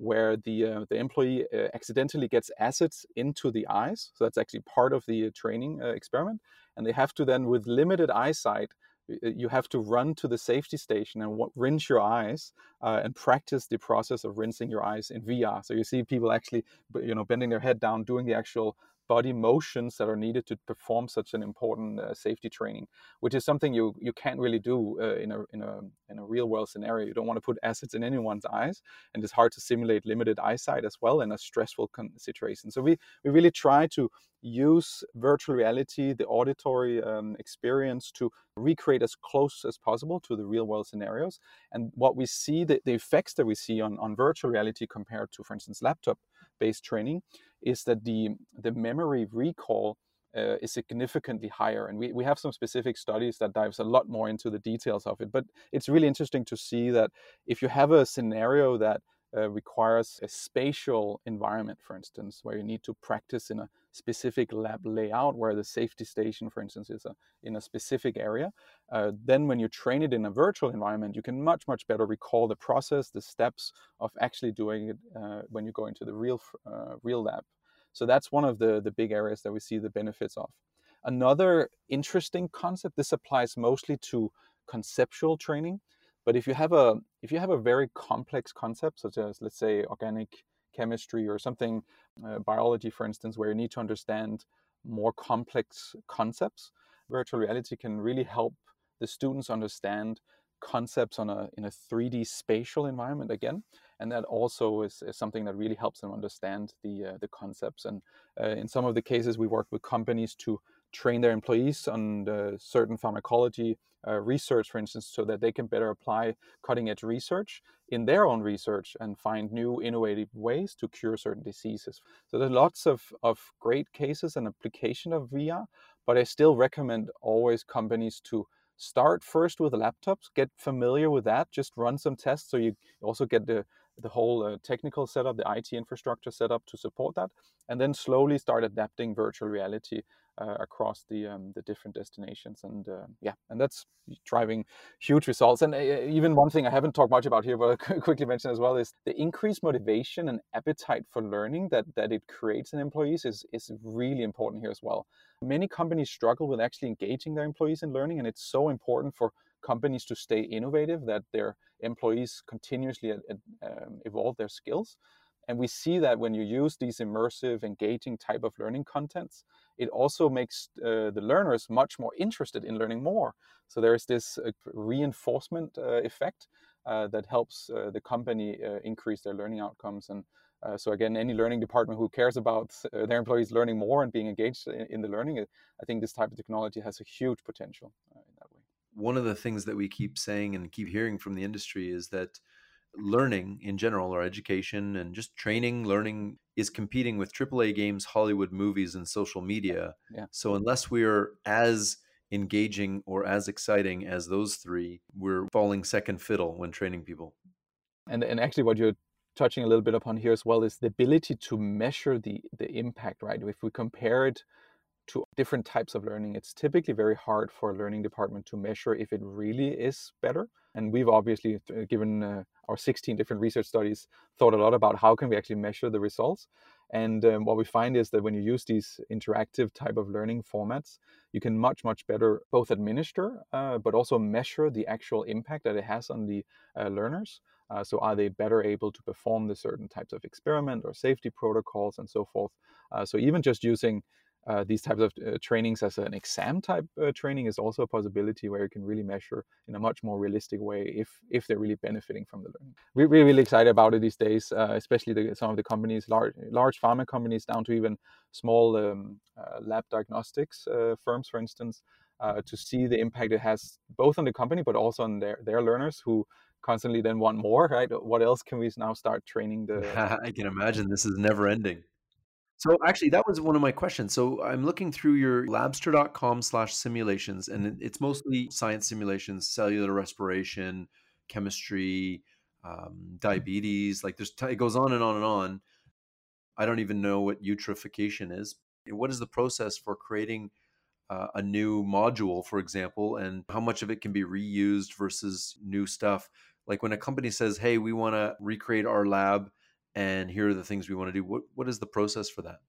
where 0.00 0.36
the 0.36 0.64
uh, 0.64 0.84
the 0.88 0.96
employee 0.96 1.44
uh, 1.52 1.68
accidentally 1.74 2.26
gets 2.26 2.50
acids 2.58 3.04
into 3.16 3.50
the 3.50 3.66
eyes. 3.68 4.10
So 4.14 4.24
that's 4.24 4.38
actually 4.38 4.60
part 4.60 4.92
of 4.92 5.04
the 5.06 5.26
uh, 5.26 5.30
training 5.34 5.80
uh, 5.82 5.88
experiment, 5.88 6.40
and 6.76 6.86
they 6.86 6.92
have 6.92 7.12
to 7.14 7.24
then, 7.24 7.46
with 7.46 7.66
limited 7.66 8.10
eyesight, 8.10 8.72
you 9.22 9.48
have 9.48 9.68
to 9.68 9.78
run 9.78 10.14
to 10.14 10.28
the 10.28 10.38
safety 10.38 10.76
station 10.76 11.22
and 11.22 11.40
rinse 11.56 11.88
your 11.88 12.00
eyes 12.00 12.52
uh, 12.82 13.00
and 13.02 13.14
practice 13.14 13.66
the 13.66 13.78
process 13.78 14.24
of 14.24 14.38
rinsing 14.38 14.70
your 14.70 14.84
eyes 14.84 15.10
in 15.10 15.22
VR. 15.22 15.64
So 15.64 15.74
you 15.74 15.84
see 15.84 16.02
people 16.04 16.32
actually, 16.32 16.64
you 17.02 17.14
know, 17.14 17.24
bending 17.24 17.50
their 17.50 17.60
head 17.60 17.80
down, 17.80 18.04
doing 18.04 18.24
the 18.26 18.34
actual 18.34 18.76
body 19.10 19.32
motions 19.32 19.96
that 19.96 20.08
are 20.08 20.20
needed 20.26 20.44
to 20.46 20.56
perform 20.70 21.08
such 21.08 21.34
an 21.34 21.42
important 21.42 21.98
uh, 21.98 22.14
safety 22.14 22.48
training, 22.48 22.86
which 23.24 23.34
is 23.38 23.44
something 23.44 23.74
you 23.74 23.86
you 24.08 24.12
can't 24.22 24.40
really 24.44 24.62
do 24.72 24.76
uh, 25.06 25.16
in 25.24 25.30
a 25.36 25.38
in 25.54 25.60
a 25.70 25.72
in 26.10 26.16
a 26.22 26.24
real 26.34 26.46
world 26.52 26.68
scenario. 26.68 27.06
You 27.08 27.14
don't 27.14 27.30
want 27.30 27.38
to 27.38 27.48
put 27.50 27.58
acids 27.72 27.94
in 27.94 28.02
anyone's 28.04 28.46
eyes, 28.60 28.76
and 29.12 29.24
it's 29.24 29.36
hard 29.40 29.52
to 29.56 29.60
simulate 29.60 30.06
limited 30.12 30.38
eyesight 30.38 30.84
as 30.90 30.96
well 31.02 31.22
in 31.24 31.32
a 31.32 31.38
stressful 31.38 31.88
con- 31.96 32.12
situation. 32.28 32.70
So 32.70 32.80
we 32.88 32.94
we 33.24 33.30
really 33.30 33.54
try 33.66 33.82
to 33.96 34.08
use 34.42 35.04
virtual 35.14 35.54
reality, 35.54 36.14
the 36.14 36.26
auditory 36.26 37.02
um, 37.02 37.36
experience, 37.38 38.10
to 38.12 38.30
recreate 38.56 39.02
as 39.02 39.14
close 39.30 39.64
as 39.70 39.76
possible 39.88 40.20
to 40.20 40.36
the 40.36 40.46
real 40.54 40.66
world 40.70 40.86
scenarios. 40.86 41.40
And 41.72 41.92
what 41.94 42.16
we 42.16 42.26
see, 42.26 42.64
the, 42.64 42.80
the 42.84 42.94
effects 42.94 43.34
that 43.34 43.46
we 43.46 43.54
see 43.54 43.80
on, 43.80 43.98
on 43.98 44.16
virtual 44.16 44.50
reality 44.50 44.86
compared 44.86 45.30
to, 45.32 45.42
for 45.42 45.54
instance, 45.54 45.82
laptop 45.82 46.18
based 46.58 46.84
training, 46.84 47.22
is 47.62 47.84
that 47.84 48.04
the, 48.04 48.30
the 48.56 48.72
memory 48.72 49.26
recall 49.32 49.96
uh, 50.36 50.56
is 50.62 50.72
significantly 50.72 51.48
higher. 51.48 51.86
And 51.86 51.98
we, 51.98 52.12
we 52.12 52.24
have 52.24 52.38
some 52.38 52.52
specific 52.52 52.96
studies 52.96 53.38
that 53.38 53.52
dives 53.52 53.78
a 53.78 53.84
lot 53.84 54.08
more 54.08 54.28
into 54.28 54.50
the 54.50 54.58
details 54.60 55.06
of 55.06 55.20
it. 55.20 55.32
But 55.32 55.44
it's 55.72 55.88
really 55.88 56.06
interesting 56.06 56.44
to 56.46 56.56
see 56.56 56.90
that 56.90 57.10
if 57.46 57.62
you 57.62 57.68
have 57.68 57.90
a 57.90 58.06
scenario 58.06 58.78
that 58.78 59.00
uh, 59.36 59.48
requires 59.48 60.18
a 60.22 60.28
spatial 60.28 61.20
environment, 61.24 61.78
for 61.80 61.94
instance, 61.96 62.40
where 62.42 62.56
you 62.56 62.64
need 62.64 62.82
to 62.82 62.94
practice 63.00 63.50
in 63.50 63.60
a 63.60 63.68
specific 63.92 64.52
lab 64.52 64.84
layout, 64.84 65.36
where 65.36 65.54
the 65.54 65.62
safety 65.62 66.04
station, 66.04 66.50
for 66.50 66.62
instance, 66.62 66.90
is 66.90 67.04
a, 67.04 67.14
in 67.44 67.54
a 67.54 67.60
specific 67.60 68.16
area. 68.16 68.50
Uh, 68.90 69.12
then, 69.24 69.46
when 69.46 69.60
you 69.60 69.68
train 69.68 70.02
it 70.02 70.12
in 70.12 70.26
a 70.26 70.30
virtual 70.30 70.70
environment, 70.70 71.14
you 71.14 71.22
can 71.22 71.40
much, 71.40 71.68
much 71.68 71.86
better 71.86 72.06
recall 72.06 72.48
the 72.48 72.56
process, 72.56 73.10
the 73.10 73.22
steps 73.22 73.72
of 74.00 74.10
actually 74.20 74.50
doing 74.50 74.88
it 74.88 74.98
uh, 75.16 75.42
when 75.48 75.64
you 75.64 75.70
go 75.72 75.86
into 75.86 76.04
the 76.04 76.14
real, 76.14 76.40
uh, 76.66 76.96
real 77.04 77.22
lab. 77.22 77.44
So 77.92 78.06
that's 78.06 78.32
one 78.32 78.44
of 78.44 78.58
the, 78.58 78.80
the 78.80 78.90
big 78.90 79.12
areas 79.12 79.42
that 79.42 79.52
we 79.52 79.60
see 79.60 79.78
the 79.78 79.90
benefits 79.90 80.36
of. 80.36 80.50
Another 81.04 81.70
interesting 81.88 82.48
concept, 82.52 82.96
this 82.96 83.12
applies 83.12 83.56
mostly 83.56 83.96
to 84.10 84.30
conceptual 84.68 85.36
training. 85.36 85.80
But 86.24 86.36
if 86.36 86.46
you 86.46 86.54
have 86.54 86.72
a 86.72 86.96
if 87.22 87.32
you 87.32 87.38
have 87.38 87.50
a 87.50 87.58
very 87.58 87.88
complex 87.94 88.52
concept, 88.52 89.00
such 89.00 89.16
as 89.18 89.38
let's 89.40 89.58
say 89.58 89.84
organic 89.84 90.44
chemistry 90.76 91.26
or 91.26 91.38
something, 91.38 91.82
uh, 92.24 92.38
biology, 92.40 92.90
for 92.90 93.06
instance, 93.06 93.38
where 93.38 93.48
you 93.48 93.54
need 93.54 93.70
to 93.72 93.80
understand 93.80 94.44
more 94.86 95.12
complex 95.12 95.96
concepts, 96.06 96.72
virtual 97.10 97.40
reality 97.40 97.76
can 97.76 98.00
really 98.00 98.24
help 98.24 98.54
the 99.00 99.06
students 99.06 99.50
understand 99.50 100.20
concepts 100.60 101.18
on 101.18 101.30
a 101.30 101.48
in 101.56 101.64
a 101.64 101.70
3D 101.70 102.26
spatial 102.26 102.86
environment 102.86 103.30
again, 103.30 103.62
and 104.00 104.10
that 104.10 104.24
also 104.24 104.82
is, 104.82 105.02
is 105.06 105.16
something 105.16 105.44
that 105.44 105.54
really 105.54 105.76
helps 105.76 106.00
them 106.00 106.12
understand 106.12 106.74
the 106.82 107.04
uh, 107.04 107.18
the 107.20 107.28
concepts. 107.28 107.84
And 107.84 108.02
uh, 108.40 108.48
in 108.48 108.66
some 108.66 108.84
of 108.84 108.94
the 108.94 109.02
cases, 109.02 109.38
we 109.38 109.46
work 109.46 109.68
with 109.70 109.82
companies 109.82 110.34
to 110.36 110.60
train 110.92 111.20
their 111.20 111.32
employees 111.32 111.86
on 111.86 112.24
the 112.24 112.56
certain 112.58 112.96
pharmacology 112.96 113.78
uh, 114.08 114.18
research, 114.20 114.70
for 114.70 114.78
instance, 114.78 115.06
so 115.06 115.24
that 115.24 115.40
they 115.40 115.52
can 115.52 115.66
better 115.66 115.90
apply 115.90 116.34
cutting 116.62 116.88
edge 116.88 117.02
research 117.02 117.62
in 117.90 118.06
their 118.06 118.26
own 118.26 118.40
research 118.40 118.96
and 119.00 119.18
find 119.18 119.52
new 119.52 119.82
innovative 119.82 120.28
ways 120.34 120.74
to 120.74 120.88
cure 120.88 121.16
certain 121.16 121.42
diseases. 121.42 122.00
So 122.26 122.38
there's 122.38 122.50
lots 122.50 122.86
of, 122.86 123.02
of 123.22 123.52
great 123.60 123.92
cases 123.92 124.36
and 124.36 124.46
application 124.46 125.12
of 125.12 125.28
VR, 125.28 125.66
but 126.06 126.16
I 126.16 126.24
still 126.24 126.56
recommend 126.56 127.10
always 127.20 127.62
companies 127.62 128.20
to 128.30 128.46
start 128.76 129.22
first 129.22 129.60
with 129.60 129.74
laptops, 129.74 130.30
get 130.34 130.50
familiar 130.56 131.10
with 131.10 131.24
that, 131.24 131.50
just 131.50 131.76
run 131.76 131.98
some 131.98 132.16
tests 132.16 132.50
so 132.50 132.56
you 132.56 132.74
also 133.02 133.26
get 133.26 133.46
the 133.46 133.66
the 133.98 134.08
whole 134.08 134.44
uh, 134.44 134.56
technical 134.62 135.06
setup, 135.06 135.36
the 135.36 135.50
IT 135.56 135.72
infrastructure 135.72 136.30
setup 136.30 136.64
to 136.66 136.76
support 136.76 137.14
that, 137.16 137.30
and 137.68 137.80
then 137.80 137.94
slowly 137.94 138.38
start 138.38 138.64
adapting 138.64 139.14
virtual 139.14 139.48
reality 139.48 140.02
uh, 140.40 140.56
across 140.58 141.04
the 141.10 141.26
um, 141.26 141.52
the 141.54 141.62
different 141.62 141.94
destinations. 141.94 142.60
And 142.64 142.88
uh, 142.88 143.06
yeah, 143.20 143.34
and 143.50 143.60
that's 143.60 143.86
driving 144.24 144.64
huge 145.00 145.26
results. 145.26 145.62
And 145.62 145.74
uh, 145.74 145.78
even 145.78 146.34
one 146.34 146.50
thing 146.50 146.66
I 146.66 146.70
haven't 146.70 146.94
talked 146.94 147.10
much 147.10 147.26
about 147.26 147.44
here, 147.44 147.56
but 147.56 147.80
I'll 147.88 148.00
quickly 148.00 148.26
mention 148.26 148.50
as 148.50 148.58
well 148.58 148.76
is 148.76 148.94
the 149.04 149.18
increased 149.20 149.62
motivation 149.62 150.28
and 150.28 150.40
appetite 150.54 151.04
for 151.10 151.22
learning 151.22 151.68
that 151.70 151.84
that 151.96 152.12
it 152.12 152.22
creates 152.28 152.72
in 152.72 152.78
employees 152.80 153.24
is 153.24 153.44
is 153.52 153.70
really 153.82 154.22
important 154.22 154.62
here 154.62 154.70
as 154.70 154.80
well. 154.82 155.06
Many 155.42 155.68
companies 155.68 156.10
struggle 156.10 156.48
with 156.48 156.60
actually 156.60 156.88
engaging 156.88 157.34
their 157.34 157.44
employees 157.44 157.82
in 157.82 157.92
learning, 157.92 158.18
and 158.18 158.26
it's 158.26 158.42
so 158.42 158.68
important 158.68 159.14
for 159.14 159.32
companies 159.62 160.04
to 160.06 160.16
stay 160.16 160.40
innovative 160.40 161.06
that 161.06 161.22
their 161.32 161.56
employees 161.80 162.42
continuously 162.46 163.12
um, 163.12 164.00
evolve 164.04 164.36
their 164.36 164.48
skills. 164.48 164.96
And 165.48 165.58
we 165.58 165.66
see 165.66 165.98
that 165.98 166.18
when 166.18 166.34
you 166.34 166.42
use 166.42 166.76
these 166.76 166.98
immersive, 166.98 167.64
engaging 167.64 168.18
type 168.18 168.44
of 168.44 168.52
learning 168.58 168.84
contents, 168.84 169.44
it 169.78 169.88
also 169.88 170.28
makes 170.28 170.68
uh, 170.78 171.10
the 171.10 171.20
learners 171.20 171.66
much 171.68 171.98
more 171.98 172.12
interested 172.18 172.64
in 172.64 172.78
learning 172.78 173.02
more. 173.02 173.34
So 173.66 173.80
there's 173.80 174.04
this 174.04 174.38
uh, 174.38 174.52
reinforcement 174.72 175.78
uh, 175.78 176.02
effect 176.02 176.48
uh, 176.86 177.08
that 177.08 177.26
helps 177.26 177.70
uh, 177.70 177.90
the 177.90 178.00
company 178.00 178.58
uh, 178.64 178.78
increase 178.84 179.22
their 179.22 179.34
learning 179.34 179.60
outcomes. 179.60 180.08
And 180.08 180.24
so 180.76 180.92
again, 180.92 181.16
any 181.16 181.32
learning 181.32 181.58
department 181.58 181.98
who 181.98 182.08
cares 182.10 182.36
about 182.36 182.74
their 182.92 183.18
employees 183.18 183.50
learning 183.50 183.78
more 183.78 184.02
and 184.02 184.12
being 184.12 184.28
engaged 184.28 184.68
in, 184.68 184.86
in, 184.90 185.00
the 185.00 185.08
learning, 185.08 185.38
I 185.38 185.84
think 185.86 186.02
this 186.02 186.12
type 186.12 186.30
of 186.30 186.36
technology 186.36 186.80
has 186.80 187.00
a 187.00 187.04
huge 187.04 187.42
potential. 187.44 187.92
One 189.00 189.16
of 189.16 189.24
the 189.24 189.34
things 189.34 189.64
that 189.64 189.76
we 189.76 189.88
keep 189.88 190.18
saying 190.18 190.54
and 190.54 190.70
keep 190.70 190.88
hearing 190.88 191.18
from 191.18 191.34
the 191.34 191.44
industry 191.44 191.90
is 191.90 192.08
that 192.08 192.38
learning 192.96 193.60
in 193.62 193.78
general 193.78 194.14
or 194.14 194.22
education 194.22 194.96
and 194.96 195.14
just 195.14 195.36
training 195.36 195.86
learning 195.86 196.38
is 196.56 196.70
competing 196.70 197.18
with 197.18 197.32
AAA 197.32 197.74
games, 197.74 198.04
Hollywood 198.04 198.52
movies, 198.52 198.94
and 198.94 199.08
social 199.08 199.40
media. 199.40 199.94
Yeah. 200.14 200.26
So 200.30 200.54
unless 200.54 200.90
we're 200.90 201.30
as 201.46 201.98
engaging 202.32 203.02
or 203.06 203.26
as 203.26 203.48
exciting 203.48 204.06
as 204.06 204.28
those 204.28 204.56
three, 204.56 205.00
we're 205.16 205.46
falling 205.52 205.84
second 205.84 206.20
fiddle 206.20 206.56
when 206.56 206.70
training 206.70 207.02
people. 207.02 207.34
And 208.08 208.24
and 208.24 208.40
actually, 208.40 208.64
what 208.64 208.76
you're 208.76 208.96
touching 209.36 209.64
a 209.64 209.66
little 209.66 209.82
bit 209.82 209.94
upon 209.94 210.16
here 210.16 210.32
as 210.32 210.44
well 210.44 210.64
is 210.64 210.76
the 210.76 210.88
ability 210.88 211.36
to 211.36 211.56
measure 211.56 212.18
the 212.18 212.40
the 212.58 212.70
impact. 212.70 213.22
Right, 213.22 213.40
if 213.42 213.62
we 213.62 213.70
compare 213.70 214.26
it 214.26 214.42
to 215.10 215.24
different 215.36 215.66
types 215.66 215.94
of 215.94 216.04
learning, 216.04 216.36
it's 216.36 216.52
typically 216.52 216.94
very 216.94 217.16
hard 217.16 217.50
for 217.50 217.70
a 217.70 217.76
learning 217.76 218.02
department 218.02 218.46
to 218.46 218.56
measure 218.56 218.94
if 218.94 219.12
it 219.12 219.20
really 219.22 219.68
is 219.68 220.12
better. 220.22 220.48
And 220.74 220.92
we've 220.92 221.08
obviously, 221.08 221.56
uh, 221.56 221.82
given 221.88 222.22
uh, 222.22 222.44
our 222.68 222.76
16 222.76 223.16
different 223.16 223.42
research 223.42 223.66
studies, 223.66 224.06
thought 224.38 224.54
a 224.54 224.56
lot 224.56 224.72
about 224.72 224.98
how 224.98 225.16
can 225.16 225.28
we 225.28 225.36
actually 225.36 225.56
measure 225.56 225.90
the 225.90 225.98
results. 225.98 226.46
And 226.92 227.24
um, 227.24 227.44
what 227.44 227.56
we 227.56 227.64
find 227.64 227.96
is 227.96 228.10
that 228.10 228.22
when 228.22 228.34
you 228.34 228.40
use 228.40 228.64
these 228.64 229.00
interactive 229.10 229.72
type 229.74 229.96
of 229.96 230.08
learning 230.08 230.44
formats, 230.44 230.98
you 231.32 231.40
can 231.40 231.58
much, 231.58 231.82
much 231.84 232.06
better 232.06 232.42
both 232.50 232.70
administer, 232.70 233.42
uh, 233.52 233.78
but 233.78 233.94
also 233.94 234.18
measure 234.18 234.70
the 234.70 234.86
actual 234.86 235.24
impact 235.24 235.64
that 235.64 235.76
it 235.76 235.84
has 235.84 236.10
on 236.10 236.26
the 236.26 236.44
uh, 236.78 236.88
learners. 236.88 237.40
Uh, 237.68 237.84
so 237.84 237.98
are 237.98 238.16
they 238.16 238.28
better 238.28 238.62
able 238.62 238.90
to 238.90 239.02
perform 239.02 239.46
the 239.46 239.54
certain 239.54 239.88
types 239.88 240.12
of 240.12 240.24
experiment 240.24 240.82
or 240.84 240.92
safety 240.92 241.30
protocols 241.30 241.98
and 241.98 242.10
so 242.10 242.24
forth? 242.24 242.50
Uh, 242.90 243.04
so 243.04 243.16
even 243.16 243.40
just 243.42 243.62
using 243.62 244.02
uh, 244.46 244.64
these 244.64 244.80
types 244.80 245.00
of 245.00 245.12
uh, 245.26 245.36
trainings 245.42 245.82
as 245.82 245.98
an 245.98 246.14
exam 246.14 246.62
type 246.62 246.86
uh, 247.02 247.12
training 247.14 247.46
is 247.46 247.58
also 247.58 247.82
a 247.82 247.86
possibility 247.86 248.48
where 248.48 248.62
you 248.62 248.70
can 248.70 248.82
really 248.82 249.02
measure 249.02 249.44
in 249.68 249.74
a 249.74 249.78
much 249.78 250.02
more 250.02 250.18
realistic 250.18 250.60
way 250.60 250.82
if 250.96 251.08
if 251.30 251.46
they're 251.46 251.58
really 251.58 251.74
benefiting 251.76 252.24
from 252.24 252.42
the 252.42 252.48
learning. 252.58 252.74
We're 252.94 253.08
really, 253.08 253.42
excited 253.42 253.70
about 253.70 253.94
it 253.94 254.00
these 254.00 254.16
days, 254.16 254.50
uh, 254.52 254.72
especially 254.72 255.12
the, 255.12 255.34
some 255.34 255.50
of 255.50 255.56
the 255.56 255.62
companies, 255.62 256.08
large 256.08 256.34
large 256.50 256.80
pharma 256.80 257.06
companies, 257.06 257.44
down 257.44 257.64
to 257.64 257.72
even 257.72 257.98
small 258.32 258.76
um, 258.76 259.20
uh, 259.36 259.60
lab 259.60 259.84
diagnostics 259.90 260.66
uh, 260.66 260.94
firms, 261.04 261.28
for 261.28 261.38
instance, 261.38 261.82
to 262.46 262.56
see 262.56 262.86
the 262.86 262.98
impact 262.98 263.32
it 263.32 263.40
has 263.40 263.78
both 263.96 264.18
on 264.18 264.24
the 264.24 264.32
company 264.32 264.62
but 264.62 264.74
also 264.74 265.02
on 265.02 265.18
their 265.18 265.38
their 265.44 265.62
learners 265.62 266.00
who 266.04 266.26
constantly 266.62 267.02
then 267.02 267.18
want 267.18 267.36
more. 267.36 267.68
Right? 267.70 267.90
What 267.90 268.22
else 268.22 268.42
can 268.42 268.58
we 268.58 268.70
now 268.78 268.94
start 268.94 269.26
training 269.26 269.66
the? 269.66 269.78
I 270.24 270.30
can 270.30 270.46
imagine 270.46 270.88
this 270.88 271.04
is 271.04 271.18
never 271.18 271.46
ending. 271.46 271.82
So 272.60 272.76
actually, 272.86 273.08
that 273.10 273.26
was 273.26 273.40
one 273.40 273.56
of 273.56 273.62
my 273.62 273.72
questions. 273.72 274.12
So 274.12 274.42
I'm 274.42 274.66
looking 274.66 274.92
through 274.92 275.14
your 275.14 275.46
labster.com 275.46 276.42
slash 276.42 276.74
simulations, 276.74 277.48
and 277.48 277.80
it's 277.80 278.02
mostly 278.02 278.50
science 278.50 278.86
simulations, 278.86 279.48
cellular 279.48 279.94
respiration, 279.94 280.86
chemistry, 281.30 282.22
um, 282.62 283.16
diabetes. 283.18 284.04
Like 284.04 284.18
there's, 284.18 284.34
it 284.42 284.56
goes 284.56 284.76
on 284.76 284.92
and 284.92 285.02
on 285.02 285.16
and 285.16 285.24
on. 285.24 285.60
I 286.58 286.66
don't 286.66 286.80
even 286.80 287.00
know 287.00 287.22
what 287.22 287.42
eutrophication 287.42 288.30
is. 288.38 288.56
What 288.90 289.08
is 289.08 289.18
the 289.18 289.26
process 289.26 289.78
for 289.78 289.96
creating 289.96 290.50
uh, 291.08 291.28
a 291.34 291.40
new 291.40 291.82
module, 291.82 292.44
for 292.44 292.58
example, 292.58 293.16
and 293.16 293.42
how 293.48 293.60
much 293.60 293.80
of 293.80 293.90
it 293.90 294.02
can 294.02 294.12
be 294.12 294.22
reused 294.22 294.98
versus 294.98 295.56
new 295.64 295.86
stuff? 295.86 296.28
Like 296.66 296.82
when 296.82 296.92
a 296.92 296.98
company 296.98 297.30
says, 297.30 297.56
"Hey, 297.56 297.78
we 297.78 297.94
want 297.94 298.16
to 298.16 298.36
recreate 298.38 298.84
our 298.84 299.06
lab." 299.06 299.50
And 299.94 300.30
here 300.30 300.48
are 300.48 300.54
the 300.54 300.64
things 300.64 300.88
we 300.88 300.94
want 300.94 301.08
to 301.08 301.12
do 301.12 301.24
what 301.24 301.42
what 301.54 301.68
is 301.68 301.78
the 301.78 301.86
process 301.86 302.28
for 302.28 302.42
that? 302.42 302.60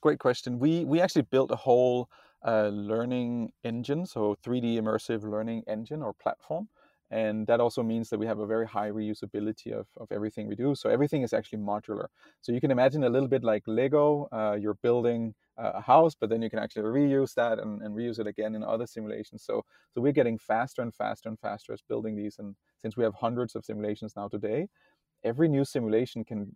Great 0.00 0.18
question. 0.18 0.58
We 0.58 0.84
we 0.84 1.00
actually 1.00 1.22
built 1.22 1.50
a 1.50 1.56
whole 1.56 2.08
uh, 2.46 2.68
learning 2.68 3.52
engine 3.64 4.06
so 4.06 4.36
3d 4.44 4.76
immersive 4.76 5.22
learning 5.22 5.64
engine 5.66 6.02
or 6.02 6.12
platform 6.12 6.68
and 7.10 7.46
that 7.46 7.60
also 7.60 7.82
means 7.82 8.10
that 8.10 8.18
we 8.18 8.26
have 8.26 8.40
a 8.40 8.46
very 8.46 8.66
high 8.66 8.90
reusability 8.90 9.72
of, 9.72 9.86
of 9.96 10.10
everything 10.12 10.46
we 10.46 10.54
do 10.54 10.74
so 10.74 10.90
everything 10.90 11.22
is 11.22 11.32
actually 11.32 11.58
modular. 11.58 12.06
So 12.40 12.52
you 12.52 12.60
can 12.60 12.70
imagine 12.70 13.04
a 13.04 13.08
little 13.08 13.28
bit 13.28 13.42
like 13.42 13.62
lego 13.66 14.28
uh, 14.32 14.56
you're 14.60 14.78
building 14.82 15.34
a 15.56 15.80
house 15.80 16.14
but 16.14 16.28
then 16.28 16.42
you 16.42 16.50
can 16.50 16.58
actually 16.58 16.82
reuse 16.82 17.32
that 17.34 17.58
and, 17.58 17.80
and, 17.80 17.96
reuse 17.96 18.18
it 18.18 18.26
again 18.26 18.54
in 18.54 18.62
other 18.62 18.86
simulations 18.86 19.42
so 19.42 19.64
so 19.94 20.00
we're 20.02 20.12
getting 20.12 20.36
faster 20.36 20.82
and 20.82 20.94
faster 20.94 21.28
and 21.30 21.38
faster 21.40 21.72
as 21.72 21.80
building 21.88 22.14
these 22.14 22.38
and 22.38 22.54
since 22.76 22.96
we 22.96 23.02
have 23.02 23.14
hundreds 23.14 23.54
of 23.54 23.64
simulations 23.64 24.12
now 24.16 24.28
today 24.28 24.68
every 25.26 25.48
new 25.48 25.64
simulation 25.64 26.24
can 26.24 26.46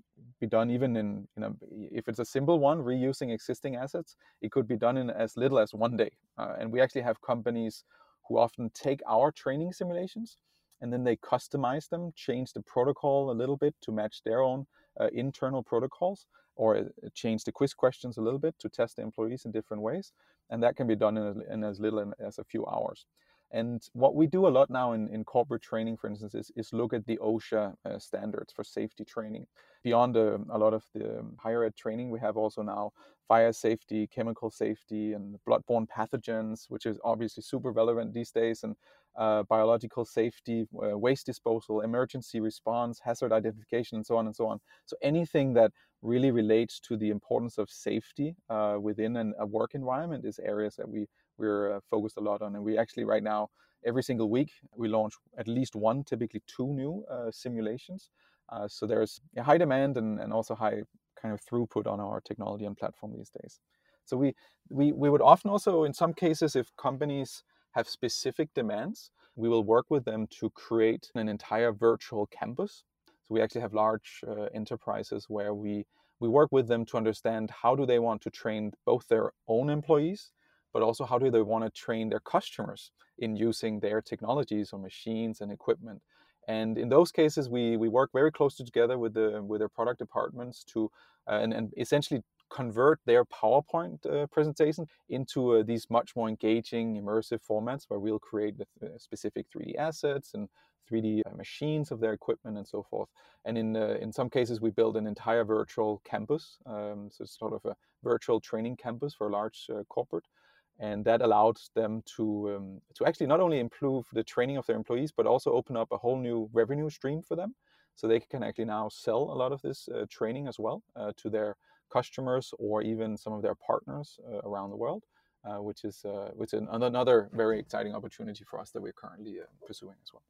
be 0.40 0.46
done 0.46 0.70
even 0.70 0.96
in 0.96 1.26
you 1.36 1.42
know 1.42 1.54
if 2.00 2.08
it's 2.08 2.20
a 2.20 2.24
simple 2.24 2.58
one 2.58 2.78
reusing 2.78 3.32
existing 3.32 3.76
assets 3.76 4.16
it 4.40 4.52
could 4.52 4.66
be 4.66 4.76
done 4.76 4.96
in 4.96 5.10
as 5.10 5.36
little 5.36 5.58
as 5.58 5.74
one 5.74 5.96
day. 5.96 6.10
Uh, 6.38 6.54
and 6.58 6.72
we 6.72 6.80
actually 6.80 7.02
have 7.02 7.20
companies 7.20 7.84
who 8.26 8.38
often 8.38 8.70
take 8.72 9.00
our 9.08 9.32
training 9.32 9.72
simulations 9.72 10.38
and 10.80 10.92
then 10.92 11.04
they 11.04 11.16
customize 11.16 11.88
them 11.88 12.12
change 12.14 12.52
the 12.52 12.62
protocol 12.62 13.30
a 13.30 13.38
little 13.40 13.56
bit 13.56 13.74
to 13.82 13.92
match 13.92 14.22
their 14.24 14.40
own 14.40 14.66
uh, 15.00 15.08
internal 15.12 15.62
protocols 15.62 16.26
or 16.54 16.76
uh, 16.76 16.82
change 17.14 17.44
the 17.44 17.52
quiz 17.52 17.74
questions 17.74 18.16
a 18.16 18.22
little 18.22 18.38
bit 18.38 18.54
to 18.58 18.68
test 18.68 18.96
the 18.96 19.02
employees 19.02 19.44
in 19.44 19.50
different 19.50 19.82
ways. 19.82 20.12
And 20.50 20.62
that 20.62 20.76
can 20.76 20.86
be 20.86 20.96
done 20.96 21.16
in, 21.16 21.42
in 21.50 21.64
as 21.64 21.80
little 21.80 22.12
as 22.18 22.38
a 22.38 22.44
few 22.44 22.66
hours 22.66 23.06
and 23.52 23.82
what 23.94 24.14
we 24.14 24.26
do 24.26 24.46
a 24.46 24.48
lot 24.48 24.70
now 24.70 24.92
in, 24.92 25.08
in 25.08 25.24
corporate 25.24 25.62
training, 25.62 25.96
for 25.96 26.08
instance, 26.08 26.34
is, 26.34 26.52
is 26.56 26.72
look 26.72 26.92
at 26.92 27.04
the 27.06 27.16
OSHA 27.18 27.74
uh, 27.84 27.98
standards 27.98 28.52
for 28.52 28.62
safety 28.62 29.04
training. 29.04 29.46
Beyond 29.82 30.16
uh, 30.16 30.38
a 30.50 30.58
lot 30.58 30.72
of 30.72 30.84
the 30.94 31.18
um, 31.18 31.36
higher 31.38 31.64
ed 31.64 31.74
training, 31.74 32.10
we 32.10 32.20
have 32.20 32.36
also 32.36 32.62
now 32.62 32.92
fire 33.26 33.52
safety, 33.52 34.06
chemical 34.06 34.50
safety, 34.50 35.14
and 35.14 35.36
bloodborne 35.48 35.86
pathogens, 35.88 36.66
which 36.68 36.86
is 36.86 36.98
obviously 37.04 37.42
super 37.42 37.72
relevant 37.72 38.12
these 38.12 38.30
days, 38.30 38.62
and 38.62 38.76
uh, 39.16 39.42
biological 39.44 40.04
safety, 40.04 40.66
uh, 40.82 40.96
waste 40.96 41.26
disposal, 41.26 41.80
emergency 41.80 42.40
response, 42.40 43.00
hazard 43.02 43.32
identification, 43.32 43.96
and 43.96 44.06
so 44.06 44.16
on 44.16 44.26
and 44.26 44.36
so 44.36 44.46
on. 44.46 44.60
So 44.86 44.96
anything 45.02 45.54
that 45.54 45.72
really 46.02 46.30
relates 46.30 46.80
to 46.80 46.96
the 46.96 47.10
importance 47.10 47.58
of 47.58 47.68
safety 47.68 48.34
uh, 48.48 48.76
within 48.80 49.16
an, 49.16 49.34
a 49.38 49.46
work 49.46 49.74
environment 49.74 50.24
is 50.24 50.38
areas 50.38 50.76
that 50.76 50.88
we 50.88 51.06
we're 51.40 51.76
uh, 51.76 51.80
focused 51.90 52.18
a 52.18 52.20
lot 52.20 52.42
on. 52.42 52.54
And 52.54 52.64
we 52.64 52.78
actually 52.78 53.04
right 53.04 53.22
now, 53.22 53.48
every 53.84 54.02
single 54.02 54.28
week, 54.30 54.50
we 54.76 54.88
launch 54.88 55.14
at 55.38 55.48
least 55.48 55.74
one, 55.74 56.04
typically 56.04 56.42
two 56.46 56.68
new 56.82 57.04
uh, 57.10 57.30
simulations. 57.30 58.10
Uh, 58.52 58.68
so 58.68 58.86
there's 58.86 59.20
a 59.36 59.42
high 59.42 59.58
demand 59.58 59.96
and, 59.96 60.20
and 60.20 60.32
also 60.32 60.54
high 60.54 60.82
kind 61.20 61.32
of 61.34 61.40
throughput 61.46 61.86
on 61.86 62.00
our 62.00 62.20
technology 62.20 62.64
and 62.66 62.76
platform 62.76 63.12
these 63.16 63.30
days. 63.30 63.60
So 64.04 64.16
we, 64.16 64.34
we, 64.68 64.92
we 64.92 65.10
would 65.10 65.22
often 65.22 65.50
also, 65.50 65.84
in 65.84 65.94
some 65.94 66.12
cases, 66.14 66.56
if 66.56 66.66
companies 66.76 67.44
have 67.72 67.88
specific 67.88 68.48
demands, 68.54 69.10
we 69.36 69.48
will 69.48 69.64
work 69.64 69.86
with 69.88 70.04
them 70.04 70.26
to 70.40 70.50
create 70.50 71.10
an 71.14 71.28
entire 71.28 71.72
virtual 71.72 72.26
campus. 72.26 72.84
So 73.06 73.34
we 73.34 73.40
actually 73.40 73.60
have 73.62 73.74
large 73.74 74.22
uh, 74.26 74.46
enterprises 74.54 75.26
where 75.28 75.54
we 75.54 75.86
we 76.20 76.28
work 76.28 76.50
with 76.52 76.68
them 76.68 76.84
to 76.84 76.98
understand 76.98 77.50
how 77.62 77.74
do 77.74 77.86
they 77.86 77.98
want 77.98 78.20
to 78.22 78.30
train 78.30 78.72
both 78.84 79.08
their 79.08 79.32
own 79.48 79.70
employees 79.70 80.32
but 80.72 80.82
also 80.82 81.04
how 81.04 81.18
do 81.18 81.30
they 81.30 81.42
want 81.42 81.64
to 81.64 81.70
train 81.70 82.08
their 82.08 82.20
customers 82.20 82.90
in 83.18 83.36
using 83.36 83.80
their 83.80 84.00
technologies 84.00 84.70
or 84.72 84.78
machines 84.78 85.40
and 85.40 85.52
equipment. 85.52 86.00
And 86.48 86.78
in 86.78 86.88
those 86.88 87.12
cases, 87.12 87.48
we, 87.48 87.76
we 87.76 87.88
work 87.88 88.10
very 88.12 88.32
closely 88.32 88.64
together 88.64 88.98
with 88.98 89.14
the 89.14 89.42
with 89.42 89.60
their 89.60 89.68
product 89.68 89.98
departments 89.98 90.64
to 90.72 90.90
uh, 91.28 91.38
and, 91.42 91.52
and 91.52 91.72
essentially 91.76 92.22
convert 92.50 92.98
their 93.06 93.24
PowerPoint 93.24 94.04
uh, 94.06 94.26
presentation 94.26 94.86
into 95.08 95.56
uh, 95.56 95.62
these 95.62 95.88
much 95.88 96.16
more 96.16 96.28
engaging, 96.28 97.00
immersive 97.00 97.38
formats 97.48 97.84
where 97.88 98.00
we'll 98.00 98.18
create 98.18 98.56
uh, 98.60 98.86
specific 98.98 99.46
3D 99.54 99.76
assets 99.76 100.34
and 100.34 100.48
3D 100.90 101.22
uh, 101.24 101.36
machines 101.36 101.90
of 101.90 102.00
their 102.00 102.12
equipment 102.12 102.56
and 102.56 102.66
so 102.66 102.82
forth. 102.82 103.08
And 103.44 103.56
in 103.56 103.76
uh, 103.76 103.96
in 104.00 104.12
some 104.12 104.28
cases, 104.28 104.60
we 104.60 104.70
build 104.70 104.96
an 104.96 105.06
entire 105.06 105.44
virtual 105.44 106.02
campus, 106.04 106.58
um, 106.66 107.08
so 107.10 107.22
it's 107.22 107.38
sort 107.38 107.52
of 107.52 107.64
a 107.64 107.76
virtual 108.02 108.40
training 108.40 108.76
campus 108.76 109.14
for 109.14 109.28
a 109.28 109.32
large 109.32 109.66
uh, 109.72 109.84
corporate, 109.88 110.24
and 110.80 111.04
that 111.04 111.20
allowed 111.20 111.58
them 111.74 112.02
to 112.16 112.56
um, 112.56 112.80
to 112.94 113.04
actually 113.06 113.26
not 113.26 113.40
only 113.40 113.60
improve 113.60 114.06
the 114.12 114.24
training 114.24 114.56
of 114.56 114.66
their 114.66 114.76
employees, 114.76 115.12
but 115.16 115.26
also 115.26 115.52
open 115.52 115.76
up 115.76 115.92
a 115.92 115.98
whole 115.98 116.18
new 116.18 116.48
revenue 116.52 116.90
stream 116.90 117.22
for 117.22 117.36
them. 117.36 117.54
So 117.94 118.08
they 118.08 118.20
can 118.20 118.42
actually 118.42 118.64
now 118.64 118.88
sell 118.88 119.22
a 119.22 119.36
lot 119.36 119.52
of 119.52 119.60
this 119.60 119.88
uh, 119.88 120.06
training 120.10 120.48
as 120.48 120.58
well 120.58 120.82
uh, 120.96 121.12
to 121.18 121.28
their 121.28 121.56
customers 121.92 122.54
or 122.58 122.82
even 122.82 123.16
some 123.16 123.34
of 123.34 123.42
their 123.42 123.54
partners 123.54 124.18
uh, 124.26 124.38
around 124.48 124.70
the 124.70 124.76
world, 124.76 125.04
which 125.58 125.84
is 125.84 126.04
which 126.34 126.54
is 126.54 126.62
another 126.70 127.28
very 127.32 127.58
exciting 127.60 127.94
opportunity 127.94 128.44
for 128.44 128.58
us 128.58 128.70
that 128.70 128.82
we're 128.82 128.92
currently 128.92 129.38
pursuing 129.66 129.96
as 130.02 130.12
well 130.12 130.22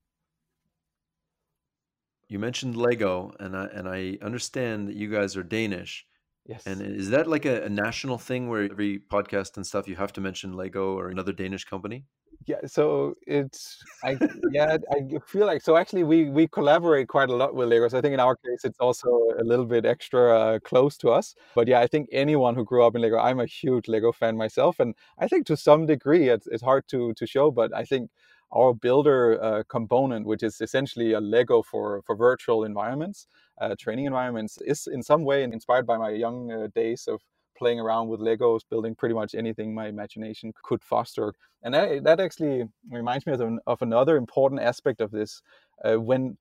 you 2.30 2.38
mentioned 2.38 2.76
Lego, 2.76 3.34
and 3.40 3.56
I 3.56 3.66
and 3.66 3.88
I 3.88 4.16
understand 4.22 4.88
that 4.88 4.94
you 4.94 5.10
guys 5.10 5.36
are 5.36 5.42
Danish. 5.42 6.06
Yes. 6.46 6.66
And 6.66 6.80
is 6.80 7.10
that 7.10 7.26
like 7.26 7.44
a, 7.44 7.64
a, 7.64 7.68
national 7.68 8.18
thing 8.18 8.48
where 8.48 8.64
every 8.70 8.98
podcast 8.98 9.56
and 9.56 9.66
stuff 9.66 9.86
you 9.86 9.96
have 9.96 10.12
to 10.14 10.20
mention 10.20 10.54
Lego 10.54 10.98
or 10.98 11.08
another 11.08 11.32
Danish 11.32 11.64
company? 11.64 12.06
Yeah, 12.46 12.56
so 12.66 13.14
it's 13.26 13.84
I 14.02 14.18
yeah 14.50 14.78
I 14.90 15.18
feel 15.26 15.46
like 15.46 15.60
so 15.60 15.76
actually 15.76 16.04
we 16.04 16.30
we 16.30 16.48
collaborate 16.48 17.06
quite 17.06 17.28
a 17.28 17.34
lot 17.34 17.54
with 17.54 17.68
Lego. 17.68 17.86
So 17.88 17.98
I 17.98 18.00
think 18.00 18.14
in 18.14 18.20
our 18.20 18.34
case 18.34 18.64
it's 18.64 18.78
also 18.80 19.10
a 19.38 19.44
little 19.44 19.66
bit 19.66 19.84
extra 19.84 20.38
uh, 20.38 20.58
close 20.60 20.96
to 20.98 21.10
us. 21.10 21.34
But 21.54 21.68
yeah, 21.68 21.80
I 21.80 21.86
think 21.86 22.08
anyone 22.10 22.54
who 22.54 22.64
grew 22.64 22.82
up 22.82 22.96
in 22.96 23.02
Lego, 23.02 23.18
I'm 23.18 23.40
a 23.40 23.46
huge 23.46 23.88
Lego 23.88 24.10
fan 24.10 24.38
myself, 24.38 24.80
and 24.80 24.94
I 25.18 25.28
think 25.28 25.46
to 25.46 25.56
some 25.56 25.84
degree 25.84 26.30
it's 26.30 26.46
it's 26.46 26.62
hard 26.62 26.88
to 26.88 27.12
to 27.12 27.26
show, 27.26 27.50
but 27.50 27.74
I 27.76 27.84
think 27.84 28.10
our 28.52 28.74
builder 28.74 29.42
uh, 29.42 29.62
component, 29.68 30.26
which 30.26 30.42
is 30.42 30.60
essentially 30.60 31.12
a 31.12 31.20
Lego 31.20 31.62
for, 31.62 32.02
for 32.02 32.16
virtual 32.16 32.64
environments, 32.64 33.26
uh, 33.60 33.74
training 33.78 34.06
environments, 34.06 34.58
is 34.62 34.86
in 34.86 35.02
some 35.02 35.24
way 35.24 35.42
inspired 35.42 35.86
by 35.86 35.96
my 35.96 36.10
young 36.10 36.50
uh, 36.50 36.68
days 36.74 37.06
of 37.06 37.20
playing 37.56 37.80
around 37.80 38.08
with 38.08 38.20
Legos, 38.20 38.60
building 38.70 38.94
pretty 38.94 39.14
much 39.14 39.34
anything 39.34 39.74
my 39.74 39.86
imagination 39.86 40.52
could 40.62 40.82
foster. 40.82 41.34
And 41.62 41.74
that, 41.74 42.04
that 42.04 42.20
actually 42.20 42.64
reminds 42.90 43.26
me 43.26 43.34
of, 43.34 43.40
an, 43.40 43.58
of 43.66 43.82
another 43.82 44.16
important 44.16 44.62
aspect 44.62 45.00
of 45.00 45.10
this. 45.10 45.42
Uh, 45.84 45.96
when 46.00 46.38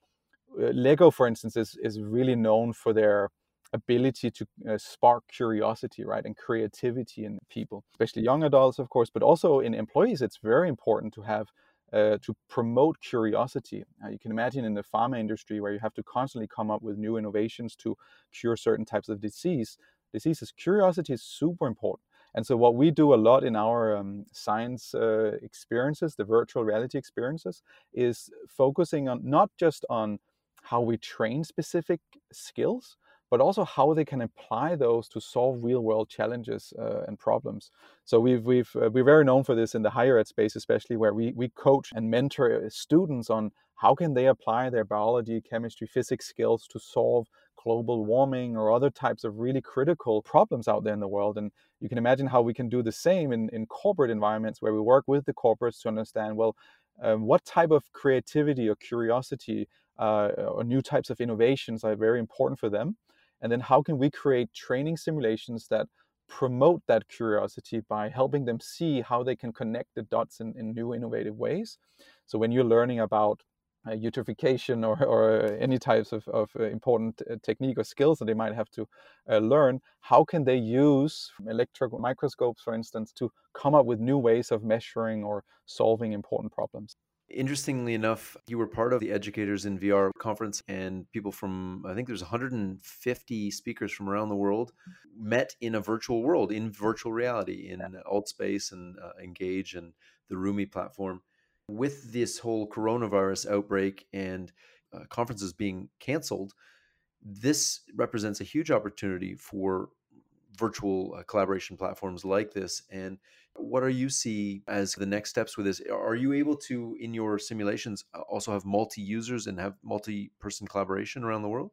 uh, 0.57 0.67
Lego, 0.67 1.11
for 1.11 1.27
instance, 1.27 1.57
is, 1.57 1.77
is 1.83 1.99
really 2.01 2.35
known 2.35 2.71
for 2.73 2.93
their 2.93 3.29
ability 3.73 4.31
to 4.31 4.47
uh, 4.69 4.77
spark 4.77 5.23
curiosity, 5.31 6.03
right, 6.03 6.25
and 6.25 6.35
creativity 6.37 7.25
in 7.25 7.37
people, 7.49 7.83
especially 7.93 8.23
young 8.23 8.43
adults, 8.43 8.79
of 8.79 8.89
course, 8.89 9.09
but 9.13 9.21
also 9.21 9.59
in 9.59 9.73
employees. 9.73 10.21
It's 10.21 10.39
very 10.41 10.69
important 10.69 11.13
to 11.15 11.21
have 11.21 11.49
uh, 11.93 12.17
to 12.21 12.35
promote 12.47 12.99
curiosity. 13.01 13.83
Uh, 14.03 14.09
you 14.09 14.19
can 14.19 14.31
imagine 14.31 14.65
in 14.65 14.73
the 14.73 14.83
pharma 14.83 15.19
industry 15.19 15.59
where 15.59 15.71
you 15.71 15.79
have 15.79 15.93
to 15.93 16.03
constantly 16.03 16.47
come 16.47 16.69
up 16.69 16.81
with 16.81 16.97
new 16.97 17.17
innovations 17.17 17.75
to 17.77 17.95
cure 18.31 18.55
certain 18.55 18.85
types 18.85 19.09
of 19.09 19.19
disease. 19.19 19.77
Diseases, 20.13 20.51
curiosity 20.51 21.13
is 21.13 21.21
super 21.23 21.67
important. 21.67 22.01
And 22.35 22.45
so, 22.45 22.55
what 22.57 22.75
we 22.75 22.91
do 22.91 23.13
a 23.13 23.15
lot 23.15 23.43
in 23.43 23.55
our 23.55 23.97
um, 23.97 24.25
science 24.31 24.93
uh, 24.93 25.37
experiences, 25.41 26.15
the 26.15 26.23
virtual 26.23 26.63
reality 26.63 26.97
experiences, 26.97 27.63
is 27.93 28.29
focusing 28.47 29.09
on 29.09 29.21
not 29.23 29.49
just 29.57 29.83
on 29.89 30.19
how 30.61 30.81
we 30.81 30.97
train 30.97 31.43
specific 31.43 32.01
skills, 32.31 32.97
but 33.29 33.41
also 33.41 33.63
how 33.63 33.93
they 33.93 34.05
can 34.05 34.21
apply 34.21 34.75
those 34.75 35.07
to 35.09 35.21
solve 35.21 35.63
real 35.63 35.81
world 35.81 36.09
challenges 36.09 36.73
uh, 36.79 37.03
and 37.07 37.19
problems. 37.19 37.71
So 38.05 38.19
we've 38.19 38.45
we've 38.45 38.71
uh, 38.75 38.89
we're 38.89 39.03
very 39.03 39.23
known 39.23 39.43
for 39.43 39.55
this 39.55 39.75
in 39.75 39.83
the 39.83 39.91
higher 39.91 40.17
ed 40.17 40.27
space, 40.27 40.55
especially 40.55 40.97
where 40.97 41.13
we 41.13 41.33
we 41.35 41.49
coach 41.49 41.91
and 41.93 42.09
mentor 42.09 42.65
uh, 42.65 42.69
students 42.69 43.29
on 43.29 43.51
how 43.75 43.95
can 43.95 44.13
they 44.13 44.25
apply 44.25 44.69
their 44.69 44.83
biology, 44.83 45.41
chemistry, 45.41 45.87
physics 45.87 46.27
skills 46.27 46.67
to 46.67 46.79
solve 46.79 47.27
global 47.63 48.05
warming 48.05 48.55
or 48.55 48.71
other 48.71 48.89
types 48.89 49.23
of 49.23 49.37
really 49.37 49.61
critical 49.61 50.21
problems 50.21 50.67
out 50.67 50.83
there 50.83 50.93
in 50.93 50.99
the 50.99 51.07
world. 51.07 51.37
And 51.37 51.51
you 51.79 51.89
can 51.89 51.97
imagine 51.97 52.27
how 52.27 52.41
we 52.41 52.53
can 52.53 52.69
do 52.69 52.81
the 52.81 52.91
same 52.91 53.31
in, 53.31 53.49
in 53.49 53.65
corporate 53.65 54.11
environments 54.11 54.61
where 54.61 54.73
we 54.73 54.79
work 54.79 55.05
with 55.07 55.25
the 55.25 55.33
corporates 55.33 55.81
to 55.81 55.89
understand, 55.89 56.35
well, 56.35 56.55
um, 57.01 57.21
what 57.21 57.45
type 57.45 57.71
of 57.71 57.83
creativity 57.93 58.67
or 58.67 58.75
curiosity 58.75 59.67
uh, 59.97 60.29
or 60.37 60.63
new 60.63 60.81
types 60.81 61.09
of 61.09 61.19
innovations 61.21 61.83
are 61.83 61.95
very 61.95 62.19
important 62.19 62.59
for 62.59 62.69
them 62.69 62.97
and 63.41 63.51
then 63.51 63.59
how 63.59 63.81
can 63.81 63.97
we 63.97 64.09
create 64.09 64.53
training 64.53 64.97
simulations 64.97 65.67
that 65.69 65.87
promote 66.29 66.81
that 66.87 67.07
curiosity 67.09 67.81
by 67.89 68.07
helping 68.07 68.45
them 68.45 68.59
see 68.59 69.01
how 69.01 69.23
they 69.23 69.35
can 69.35 69.51
connect 69.51 69.89
the 69.95 70.03
dots 70.03 70.39
in, 70.39 70.53
in 70.57 70.73
new 70.73 70.93
innovative 70.93 71.35
ways. 71.35 71.77
So 72.25 72.37
when 72.37 72.51
you're 72.51 72.63
learning 72.63 72.99
about 72.99 73.41
uh, 73.87 73.91
eutrophication 73.91 74.87
or, 74.87 75.03
or 75.03 75.57
any 75.59 75.79
types 75.79 76.11
of, 76.11 76.27
of 76.27 76.49
uh, 76.59 76.63
important 76.63 77.21
uh, 77.29 77.35
technique 77.41 77.77
or 77.77 77.83
skills 77.83 78.19
that 78.19 78.25
they 78.25 78.33
might 78.33 78.53
have 78.53 78.69
to 78.71 78.87
uh, 79.29 79.37
learn, 79.39 79.79
how 80.01 80.23
can 80.23 80.43
they 80.43 80.57
use 80.57 81.31
electron 81.47 81.89
microscopes, 81.99 82.61
for 82.61 82.73
instance, 82.73 83.11
to 83.13 83.31
come 83.53 83.73
up 83.73 83.85
with 83.85 83.99
new 83.99 84.17
ways 84.17 84.51
of 84.51 84.63
measuring 84.63 85.23
or 85.23 85.43
solving 85.65 86.13
important 86.13 86.53
problems? 86.53 86.95
Interestingly 87.31 87.93
enough, 87.93 88.35
you 88.47 88.57
were 88.57 88.67
part 88.67 88.91
of 88.91 88.99
the 88.99 89.11
Educators 89.11 89.65
in 89.65 89.77
VR 89.77 90.11
conference, 90.19 90.63
and 90.67 91.09
people 91.11 91.31
from, 91.31 91.85
I 91.85 91.93
think 91.93 92.07
there's 92.07 92.23
150 92.23 93.51
speakers 93.51 93.91
from 93.91 94.09
around 94.09 94.29
the 94.29 94.35
world 94.35 94.71
met 95.15 95.55
in 95.61 95.75
a 95.75 95.79
virtual 95.79 96.23
world, 96.23 96.51
in 96.51 96.71
virtual 96.71 97.11
reality, 97.11 97.69
in. 97.69 97.79
Altspace 98.11 98.71
and 98.71 98.97
uh, 98.99 99.11
Engage 99.23 99.75
and 99.75 99.93
the 100.27 100.35
Rumii 100.35 100.71
platform. 100.71 101.21
With 101.67 102.11
this 102.11 102.39
whole 102.39 102.67
coronavirus 102.67 103.51
outbreak 103.51 104.07
and 104.11 104.51
uh, 104.91 105.05
conferences 105.09 105.53
being 105.53 105.89
canceled, 105.99 106.53
this 107.21 107.81
represents 107.95 108.41
a 108.41 108.45
huge 108.45 108.71
opportunity 108.71 109.35
for 109.35 109.89
virtual 110.57 111.15
uh, 111.17 111.23
collaboration 111.23 111.77
platforms 111.77 112.25
like 112.25 112.53
this. 112.53 112.83
And 112.91 113.17
what 113.55 113.83
are 113.83 113.89
you 113.89 114.09
see 114.09 114.63
as 114.67 114.93
the 114.93 115.05
next 115.05 115.29
steps 115.31 115.57
with 115.57 115.65
this? 115.65 115.81
Are 115.91 116.15
you 116.15 116.33
able 116.33 116.55
to, 116.57 116.95
in 116.99 117.13
your 117.13 117.39
simulations, 117.39 118.05
also 118.29 118.51
have 118.51 118.65
multi 118.65 119.01
users 119.01 119.47
and 119.47 119.59
have 119.59 119.75
multi 119.83 120.31
person 120.39 120.67
collaboration 120.67 121.23
around 121.23 121.43
the 121.43 121.49
world? 121.49 121.71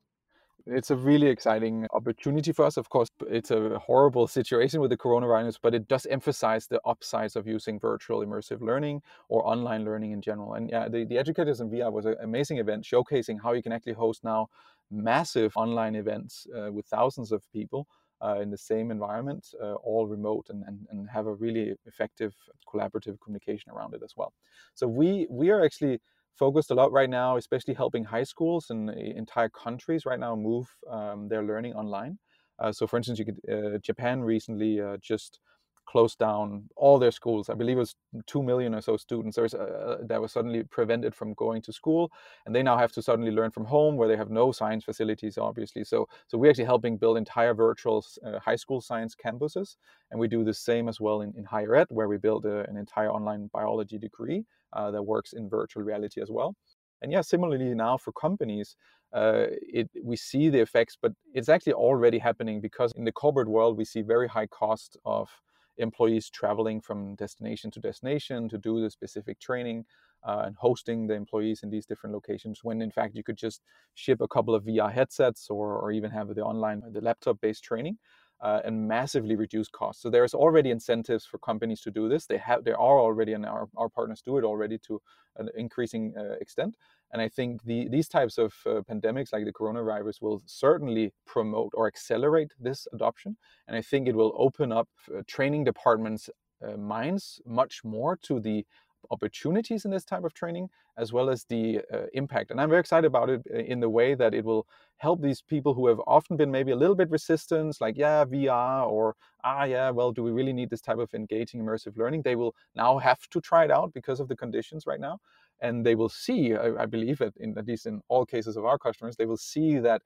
It's 0.68 0.90
a 0.90 0.96
really 0.96 1.28
exciting 1.28 1.86
opportunity 1.92 2.50
for 2.50 2.64
us. 2.64 2.76
Of 2.76 2.88
course, 2.88 3.08
it's 3.28 3.52
a 3.52 3.78
horrible 3.78 4.26
situation 4.26 4.80
with 4.80 4.90
the 4.90 4.96
coronavirus, 4.96 5.58
but 5.62 5.74
it 5.74 5.86
does 5.86 6.06
emphasize 6.06 6.66
the 6.66 6.80
upsides 6.84 7.36
of 7.36 7.46
using 7.46 7.78
virtual 7.78 8.26
immersive 8.26 8.60
learning 8.60 9.02
or 9.28 9.46
online 9.46 9.84
learning 9.84 10.10
in 10.10 10.20
general. 10.20 10.54
And 10.54 10.68
yeah, 10.68 10.88
the, 10.88 11.04
the 11.04 11.18
Educators 11.18 11.60
in 11.60 11.70
VR 11.70 11.92
was 11.92 12.04
an 12.04 12.16
amazing 12.20 12.58
event 12.58 12.84
showcasing 12.84 13.36
how 13.40 13.52
you 13.52 13.62
can 13.62 13.70
actually 13.70 13.92
host 13.92 14.24
now 14.24 14.48
massive 14.90 15.52
online 15.56 15.94
events 15.94 16.48
uh, 16.56 16.72
with 16.72 16.86
thousands 16.86 17.30
of 17.30 17.44
people 17.52 17.86
uh, 18.22 18.40
in 18.40 18.50
the 18.50 18.59
same 18.59 18.90
environment, 18.90 19.46
uh, 19.62 19.74
all 19.74 20.07
remote, 20.07 20.46
and, 20.50 20.64
and, 20.66 20.87
and 20.90 21.09
have 21.11 21.26
a 21.26 21.35
really 21.35 21.74
effective 21.87 22.35
collaborative 22.72 23.18
communication 23.20 23.70
around 23.72 23.94
it 23.94 24.02
as 24.05 24.14
well. 24.16 24.33
So 24.74 24.87
we 24.87 25.26
we 25.31 25.50
are 25.50 25.64
actually 25.64 26.00
focused 26.37 26.70
a 26.70 26.74
lot 26.74 26.92
right 26.92 27.11
now, 27.11 27.37
especially 27.37 27.74
helping 27.74 28.05
high 28.05 28.24
schools 28.24 28.70
and 28.70 28.90
entire 28.90 29.48
countries 29.48 30.05
right 30.05 30.20
now 30.20 30.37
move 30.37 30.68
um, 30.90 31.29
their 31.29 31.42
learning 31.42 31.74
online. 31.74 32.18
Uh, 32.59 32.72
so, 32.72 32.87
for 32.87 32.96
instance, 32.96 33.18
you 33.18 33.24
could 33.24 33.40
uh, 33.50 33.79
Japan 33.79 34.20
recently 34.20 34.81
uh, 34.81 34.96
just 34.98 35.40
closed 35.87 36.18
down 36.18 36.68
all 36.77 36.99
their 36.99 37.11
schools. 37.11 37.49
I 37.49 37.55
believe 37.55 37.77
it 37.77 37.81
was 37.81 37.94
two 38.27 38.42
million 38.42 38.75
or 38.75 38.81
so 38.81 38.96
students 38.96 39.38
uh, 39.38 39.42
uh, 39.42 39.96
that 40.03 40.20
were 40.20 40.29
suddenly 40.29 40.62
prevented 40.64 41.14
from 41.14 41.35
going 41.35 41.62
to 41.62 41.72
school, 41.72 42.11
and 42.44 42.55
they 42.55 42.62
now 42.62 42.77
have 42.77 42.92
to 42.92 43.03
suddenly 43.03 43.31
learn 43.31 43.51
from 43.51 43.64
home, 43.64 43.96
where 43.96 44.09
they 44.09 44.16
have 44.16 44.31
no 44.31 44.53
science 44.53 44.85
facilities, 44.85 45.38
obviously. 45.38 45.85
So, 45.85 46.09
so 46.29 46.38
we're 46.38 46.51
actually 46.51 46.64
helping 46.64 46.96
build 46.96 47.16
entire 47.16 47.55
virtual 47.55 48.05
uh, 48.25 48.38
high 48.38 48.57
school 48.57 48.81
science 48.81 49.14
campuses, 49.14 49.77
and 50.11 50.20
we 50.20 50.29
do 50.29 50.44
the 50.44 50.55
same 50.55 50.88
as 50.88 51.01
well 51.01 51.20
in, 51.22 51.33
in 51.37 51.44
higher 51.44 51.75
ed, 51.75 51.87
where 51.90 52.09
we 52.09 52.18
build 52.18 52.44
a, 52.46 52.68
an 52.68 52.77
entire 52.77 53.11
online 53.11 53.49
biology 53.53 53.99
degree 53.99 54.44
uh, 54.72 54.90
that 54.90 55.03
works 55.03 55.33
in 55.33 55.49
virtual 55.49 55.83
reality 55.83 56.20
as 56.20 56.31
well. 56.31 56.55
And 57.03 57.12
yeah, 57.12 57.20
similarly 57.20 57.75
now 57.75 57.96
for 57.99 58.12
companies, 58.12 58.77
uh, 59.12 59.46
it, 59.51 59.88
we 60.03 60.16
see 60.16 60.49
the 60.49 60.61
effects, 60.61 60.96
but 61.01 61.12
it's 61.33 61.49
actually 61.49 61.75
already 61.75 62.18
happening 62.18 62.61
because 62.61 62.92
in 62.96 63.05
the 63.05 63.12
corporate 63.12 63.49
world 63.49 63.77
we 63.77 63.85
see 63.85 64.03
very 64.03 64.29
high 64.29 64.46
cost 64.46 64.96
of 65.05 65.29
employees 65.78 66.30
traveling 66.30 66.80
from 66.80 67.14
destination 67.16 67.70
to 67.70 67.80
destination 67.80 68.48
to 68.48 68.58
do 68.58 68.80
the 68.80 68.90
specific 68.90 69.38
training 69.38 69.84
uh, 70.24 70.42
and 70.46 70.56
hosting 70.56 71.06
the 71.06 71.14
employees 71.14 71.62
in 71.62 71.70
these 71.70 71.86
different 71.86 72.14
locations 72.14 72.64
when 72.64 72.82
in 72.82 72.90
fact 72.90 73.14
you 73.14 73.22
could 73.22 73.36
just 73.36 73.62
ship 73.94 74.20
a 74.20 74.28
couple 74.28 74.54
of 74.54 74.64
VR 74.64 74.92
headsets 74.92 75.48
or, 75.50 75.78
or 75.78 75.92
even 75.92 76.10
have 76.10 76.34
the 76.34 76.42
online, 76.42 76.82
the 76.92 77.00
laptop 77.00 77.40
based 77.40 77.64
training. 77.64 77.98
Uh, 78.42 78.60
and 78.66 78.86
massively 78.86 79.34
reduce 79.34 79.66
costs. 79.66 80.02
So 80.02 80.10
there's 80.10 80.34
already 80.34 80.70
incentives 80.70 81.24
for 81.24 81.38
companies 81.38 81.80
to 81.80 81.90
do 81.90 82.06
this. 82.06 82.26
They 82.26 82.36
have, 82.36 82.64
there 82.64 82.78
are 82.78 83.00
already, 83.00 83.32
and 83.32 83.46
our, 83.46 83.66
our 83.78 83.88
partners 83.88 84.20
do 84.20 84.36
it 84.36 84.44
already 84.44 84.76
to 84.88 85.00
an 85.38 85.48
increasing 85.56 86.12
uh, 86.18 86.34
extent. 86.38 86.76
And 87.12 87.23
I 87.23 87.29
think 87.29 87.62
the, 87.64 87.88
these 87.88 88.09
types 88.09 88.37
of 88.38 88.55
uh, 88.66 88.83
pandemics, 88.90 89.33
like 89.33 89.45
the 89.45 89.53
coronavirus, 89.53 90.21
will 90.21 90.42
certainly 90.47 91.12
promote 91.27 91.73
or 91.75 91.87
accelerate 91.87 92.53
this 92.59 92.87
adoption. 92.92 93.37
And 93.69 93.77
I 93.77 93.83
think 93.83 94.09
it 94.09 94.14
will 94.14 94.35
open 94.37 94.73
up 94.73 94.88
uh, 95.14 95.23
training 95.27 95.64
departments' 95.64 96.29
uh, 96.66 96.77
minds 96.77 97.40
much 97.47 97.85
more 97.85 98.16
to 98.23 98.40
the 98.40 98.66
opportunities 99.11 99.85
in 99.85 99.90
this 99.90 100.05
type 100.05 100.25
of 100.25 100.35
training 100.35 100.69
as 100.99 101.12
well 101.12 101.29
as 101.29 101.45
the 101.45 101.81
uh, 101.92 102.07
impact. 102.14 102.51
And 102.51 102.61
I'm 102.61 102.71
very 102.71 102.81
excited 102.81 103.07
about 103.07 103.29
it 103.29 103.42
uh, 103.55 103.59
in 103.59 103.81
the 103.81 103.88
way 103.88 104.14
that 104.14 104.35
it 104.35 104.45
will 104.45 104.66
help 104.97 105.21
these 105.21 105.42
people 105.42 105.75
who 105.75 105.87
have 105.88 106.01
often 106.07 106.37
been 106.37 106.51
maybe 106.51 106.73
a 106.73 106.77
little 106.77 106.95
bit 106.95 107.11
resistant, 107.11 107.77
like, 107.81 107.97
yeah, 107.99 108.25
VR, 108.25 108.90
or, 108.90 109.14
ah, 109.45 109.64
yeah, 109.64 109.90
well, 109.90 110.11
do 110.11 110.23
we 110.23 110.31
really 110.31 110.55
need 110.55 110.71
this 110.71 110.81
type 110.81 110.99
of 110.99 111.12
engaging 111.12 111.61
immersive 111.62 111.97
learning? 111.99 112.23
They 112.23 112.37
will 112.37 112.55
now 112.75 112.99
have 112.99 113.29
to 113.29 113.40
try 113.40 113.64
it 113.64 113.71
out 113.71 113.92
because 113.92 114.21
of 114.21 114.29
the 114.29 114.37
conditions 114.37 114.87
right 114.87 115.01
now. 115.01 115.19
And 115.61 115.85
they 115.87 115.95
will 115.95 116.09
see, 116.09 116.55
I, 116.55 116.83
I 116.83 116.87
believe, 116.87 117.19
that 117.19 117.35
in, 117.38 117.57
at 117.59 117.66
least 117.66 117.87
in 117.87 118.01
all 118.09 118.27
cases 118.27 118.57
of 118.57 118.64
our 118.64 118.79
customers, 118.79 119.16
they 119.16 119.27
will 119.27 119.37
see 119.37 119.79
that 119.79 120.03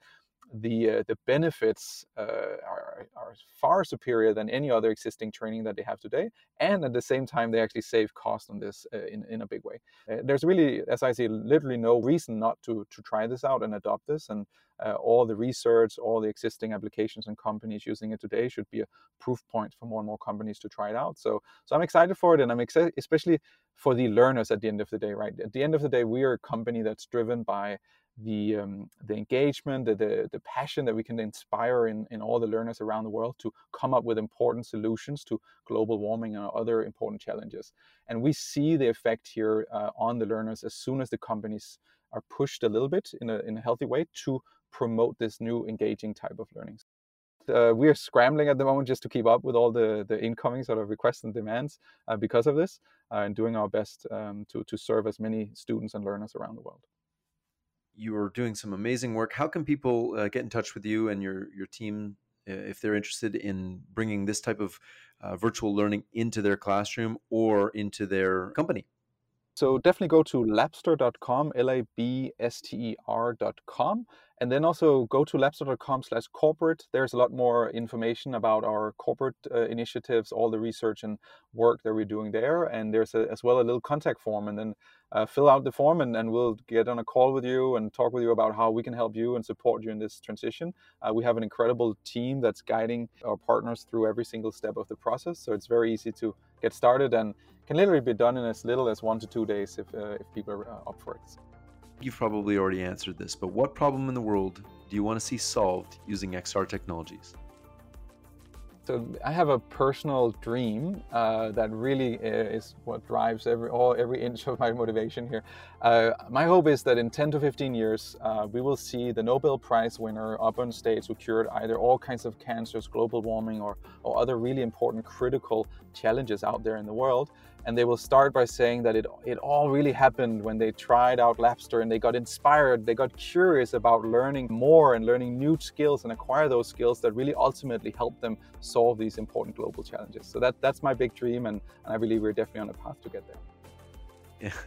the 0.54 0.90
uh, 0.90 1.02
the 1.06 1.16
benefits 1.26 2.04
uh, 2.16 2.56
are, 2.66 3.06
are 3.16 3.34
far 3.60 3.84
superior 3.84 4.34
than 4.34 4.50
any 4.50 4.70
other 4.70 4.90
existing 4.90 5.30
training 5.30 5.62
that 5.64 5.76
they 5.76 5.82
have 5.82 6.00
today 6.00 6.28
and 6.58 6.84
at 6.84 6.92
the 6.92 7.02
same 7.02 7.24
time 7.24 7.50
they 7.50 7.60
actually 7.60 7.80
save 7.80 8.12
cost 8.14 8.50
on 8.50 8.58
this 8.58 8.86
uh, 8.92 9.06
in, 9.06 9.24
in 9.30 9.42
a 9.42 9.46
big 9.46 9.62
way. 9.64 9.80
Uh, 10.10 10.16
there's 10.24 10.42
really 10.44 10.82
as 10.88 11.02
i 11.02 11.12
see 11.12 11.28
literally 11.28 11.76
no 11.76 12.00
reason 12.00 12.38
not 12.38 12.58
to 12.62 12.86
to 12.90 13.00
try 13.02 13.26
this 13.26 13.44
out 13.44 13.62
and 13.62 13.74
adopt 13.74 14.06
this 14.06 14.28
and 14.28 14.46
uh, 14.84 14.94
all 14.94 15.26
the 15.26 15.36
research 15.36 15.98
all 15.98 16.20
the 16.20 16.28
existing 16.28 16.72
applications 16.72 17.26
and 17.26 17.36
companies 17.38 17.86
using 17.86 18.12
it 18.12 18.20
today 18.20 18.48
should 18.48 18.68
be 18.70 18.80
a 18.80 18.86
proof 19.20 19.44
point 19.50 19.72
for 19.78 19.86
more 19.86 20.00
and 20.00 20.06
more 20.06 20.18
companies 20.18 20.58
to 20.58 20.68
try 20.68 20.90
it 20.90 20.96
out. 20.96 21.18
So 21.18 21.40
so 21.64 21.76
i'm 21.76 21.82
excited 21.82 22.16
for 22.16 22.34
it 22.34 22.40
and 22.40 22.50
i'm 22.50 22.60
excited 22.60 22.92
especially 22.96 23.38
for 23.76 23.94
the 23.94 24.08
learners 24.08 24.50
at 24.50 24.60
the 24.60 24.68
end 24.68 24.80
of 24.80 24.90
the 24.90 24.98
day 24.98 25.12
right? 25.12 25.38
At 25.40 25.52
the 25.52 25.62
end 25.62 25.74
of 25.74 25.82
the 25.82 25.88
day 25.88 26.04
we 26.04 26.22
are 26.22 26.32
a 26.32 26.38
company 26.38 26.82
that's 26.82 27.06
driven 27.06 27.42
by 27.42 27.78
the 28.24 28.56
um, 28.56 28.90
the 29.06 29.14
engagement, 29.14 29.84
the, 29.84 29.94
the, 29.94 30.28
the 30.32 30.40
passion 30.40 30.84
that 30.84 30.94
we 30.94 31.02
can 31.02 31.18
inspire 31.18 31.88
in, 31.88 32.06
in 32.10 32.20
all 32.20 32.38
the 32.40 32.46
learners 32.46 32.80
around 32.80 33.04
the 33.04 33.10
world 33.10 33.36
to 33.38 33.52
come 33.72 33.94
up 33.94 34.04
with 34.04 34.18
important 34.18 34.66
solutions 34.66 35.24
to 35.24 35.40
global 35.66 35.98
warming 35.98 36.36
and 36.36 36.48
other 36.54 36.84
important 36.84 37.20
challenges. 37.20 37.72
And 38.08 38.22
we 38.22 38.32
see 38.32 38.76
the 38.76 38.88
effect 38.88 39.28
here 39.28 39.66
uh, 39.72 39.90
on 39.98 40.18
the 40.18 40.26
learners 40.26 40.64
as 40.64 40.74
soon 40.74 41.00
as 41.00 41.10
the 41.10 41.18
companies 41.18 41.78
are 42.12 42.22
pushed 42.28 42.62
a 42.64 42.68
little 42.68 42.88
bit 42.88 43.10
in 43.20 43.30
a, 43.30 43.38
in 43.40 43.56
a 43.56 43.60
healthy 43.60 43.84
way 43.84 44.06
to 44.24 44.40
promote 44.72 45.16
this 45.18 45.40
new 45.40 45.66
engaging 45.66 46.14
type 46.14 46.38
of 46.38 46.48
learning. 46.54 46.78
Uh, 47.48 47.72
we 47.74 47.88
are 47.88 47.94
scrambling 47.94 48.48
at 48.48 48.58
the 48.58 48.64
moment 48.64 48.86
just 48.86 49.02
to 49.02 49.08
keep 49.08 49.26
up 49.26 49.42
with 49.42 49.56
all 49.56 49.72
the, 49.72 50.04
the 50.08 50.22
incoming 50.22 50.62
sort 50.62 50.78
of 50.78 50.88
requests 50.88 51.24
and 51.24 51.34
demands 51.34 51.80
uh, 52.06 52.16
because 52.16 52.46
of 52.46 52.54
this 52.54 52.80
uh, 53.12 53.18
and 53.18 53.34
doing 53.34 53.56
our 53.56 53.68
best 53.68 54.06
um, 54.10 54.46
to, 54.48 54.62
to 54.64 54.76
serve 54.76 55.06
as 55.06 55.18
many 55.18 55.50
students 55.54 55.94
and 55.94 56.04
learners 56.04 56.34
around 56.36 56.56
the 56.56 56.60
world 56.60 56.80
you 57.94 58.16
are 58.16 58.30
doing 58.30 58.54
some 58.54 58.72
amazing 58.72 59.14
work. 59.14 59.32
How 59.32 59.48
can 59.48 59.64
people 59.64 60.14
uh, 60.16 60.28
get 60.28 60.42
in 60.42 60.50
touch 60.50 60.74
with 60.74 60.84
you 60.84 61.08
and 61.08 61.22
your 61.22 61.48
your 61.54 61.66
team 61.66 62.16
if 62.46 62.80
they're 62.80 62.94
interested 62.94 63.36
in 63.36 63.80
bringing 63.92 64.24
this 64.24 64.40
type 64.40 64.60
of 64.60 64.78
uh, 65.20 65.36
virtual 65.36 65.74
learning 65.74 66.04
into 66.12 66.42
their 66.42 66.56
classroom 66.56 67.18
or 67.30 67.70
into 67.70 68.06
their 68.06 68.50
company? 68.52 68.86
So 69.60 69.76
definitely 69.76 70.08
go 70.08 70.22
to 70.22 70.38
labster.com, 70.38 71.52
L-A-B-S-T-E-R.com, 71.54 71.96
and 74.40 74.50
then 74.50 74.64
also 74.64 75.04
go 75.04 75.22
to 75.22 75.36
labster.com 75.36 76.02
slash 76.02 76.28
corporate. 76.32 76.86
There's 76.94 77.12
a 77.12 77.18
lot 77.18 77.30
more 77.30 77.68
information 77.68 78.36
about 78.36 78.64
our 78.64 78.92
corporate 78.92 79.36
uh, 79.54 79.66
initiatives, 79.66 80.32
all 80.32 80.50
the 80.50 80.58
research 80.58 81.02
and 81.02 81.18
work 81.52 81.82
that 81.82 81.92
we're 81.92 82.06
doing 82.06 82.32
there. 82.32 82.64
And 82.64 82.94
there's 82.94 83.14
a, 83.14 83.26
as 83.30 83.44
well 83.44 83.60
a 83.60 83.60
little 83.60 83.82
contact 83.82 84.22
form. 84.22 84.48
And 84.48 84.58
then 84.58 84.74
uh, 85.12 85.26
fill 85.26 85.50
out 85.50 85.64
the 85.64 85.72
form 85.72 86.00
and, 86.00 86.16
and 86.16 86.32
we'll 86.32 86.56
get 86.66 86.88
on 86.88 86.98
a 86.98 87.04
call 87.04 87.34
with 87.34 87.44
you 87.44 87.76
and 87.76 87.92
talk 87.92 88.14
with 88.14 88.22
you 88.22 88.30
about 88.30 88.56
how 88.56 88.70
we 88.70 88.82
can 88.82 88.94
help 88.94 89.14
you 89.14 89.36
and 89.36 89.44
support 89.44 89.82
you 89.82 89.90
in 89.90 89.98
this 89.98 90.20
transition. 90.20 90.72
Uh, 91.02 91.12
we 91.12 91.22
have 91.22 91.36
an 91.36 91.42
incredible 91.42 91.98
team 92.06 92.40
that's 92.40 92.62
guiding 92.62 93.10
our 93.26 93.36
partners 93.36 93.84
through 93.90 94.08
every 94.08 94.24
single 94.24 94.52
step 94.52 94.78
of 94.78 94.88
the 94.88 94.96
process. 94.96 95.38
So 95.38 95.52
it's 95.52 95.66
very 95.66 95.92
easy 95.92 96.12
to 96.12 96.34
get 96.62 96.72
started 96.72 97.12
and 97.12 97.34
can 97.70 97.76
literally 97.76 98.00
be 98.00 98.12
done 98.12 98.36
in 98.36 98.44
as 98.44 98.64
little 98.64 98.88
as 98.88 99.00
one 99.00 99.20
to 99.20 99.28
two 99.28 99.46
days 99.46 99.78
if, 99.78 99.86
uh, 99.94 100.16
if 100.18 100.26
people 100.34 100.52
are 100.52 100.68
uh, 100.68 100.88
up 100.88 101.00
for 101.00 101.14
it. 101.14 101.20
You've 102.00 102.16
probably 102.16 102.58
already 102.58 102.82
answered 102.82 103.16
this, 103.16 103.36
but 103.36 103.52
what 103.52 103.76
problem 103.76 104.08
in 104.08 104.14
the 104.14 104.20
world 104.20 104.64
do 104.88 104.96
you 104.96 105.04
want 105.04 105.20
to 105.20 105.24
see 105.24 105.38
solved 105.38 106.00
using 106.04 106.32
XR 106.32 106.68
technologies? 106.68 107.36
So 108.88 109.06
I 109.24 109.30
have 109.30 109.50
a 109.50 109.58
personal 109.60 110.32
dream 110.40 111.00
uh, 111.12 111.52
that 111.52 111.70
really 111.70 112.14
is 112.14 112.74
what 112.86 113.06
drives 113.06 113.46
every 113.46 113.68
all 113.68 113.94
every 113.96 114.20
inch 114.20 114.48
of 114.48 114.58
my 114.58 114.72
motivation 114.72 115.28
here. 115.28 115.44
Uh, 115.80 116.10
my 116.28 116.44
hope 116.44 116.66
is 116.66 116.82
that 116.82 116.98
in 116.98 117.08
10 117.08 117.30
to 117.32 117.38
15 117.38 117.72
years, 117.72 118.16
uh, 118.20 118.48
we 118.50 118.60
will 118.60 118.76
see 118.76 119.12
the 119.12 119.22
Nobel 119.22 119.58
Prize 119.58 120.00
winner 120.00 120.36
up 120.42 120.58
on 120.58 120.72
stage 120.72 121.06
who 121.06 121.14
cured 121.14 121.46
either 121.62 121.76
all 121.76 121.98
kinds 121.98 122.24
of 122.24 122.36
cancers, 122.40 122.88
global 122.88 123.22
warming, 123.22 123.60
or, 123.60 123.76
or 124.02 124.18
other 124.18 124.38
really 124.38 124.62
important 124.62 125.04
critical 125.04 125.68
challenges 125.92 126.42
out 126.42 126.64
there 126.64 126.78
in 126.78 126.86
the 126.86 126.92
world 126.92 127.30
and 127.66 127.76
they 127.76 127.84
will 127.84 127.96
start 127.96 128.32
by 128.32 128.44
saying 128.44 128.82
that 128.82 128.96
it, 128.96 129.06
it 129.24 129.38
all 129.38 129.70
really 129.70 129.92
happened 129.92 130.42
when 130.42 130.58
they 130.58 130.72
tried 130.72 131.20
out 131.20 131.38
Labster 131.38 131.82
and 131.82 131.90
they 131.90 131.98
got 131.98 132.16
inspired, 132.16 132.86
they 132.86 132.94
got 132.94 133.16
curious 133.16 133.74
about 133.74 134.04
learning 134.04 134.48
more 134.50 134.94
and 134.94 135.04
learning 135.04 135.38
new 135.38 135.56
skills 135.60 136.04
and 136.04 136.12
acquire 136.12 136.48
those 136.48 136.68
skills 136.68 137.00
that 137.00 137.12
really 137.12 137.34
ultimately 137.34 137.94
help 137.96 138.20
them 138.20 138.36
solve 138.60 138.98
these 138.98 139.18
important 139.18 139.56
global 139.56 139.82
challenges. 139.82 140.26
So 140.26 140.38
that, 140.40 140.54
that's 140.60 140.82
my 140.82 140.94
big 140.94 141.14
dream, 141.14 141.46
and, 141.46 141.60
and 141.84 141.94
I 141.94 141.96
believe 141.96 142.22
we're 142.22 142.32
definitely 142.32 142.62
on 142.62 142.70
a 142.70 142.74
path 142.74 143.00
to 143.02 143.08
get 143.08 143.24
there. 143.26 143.36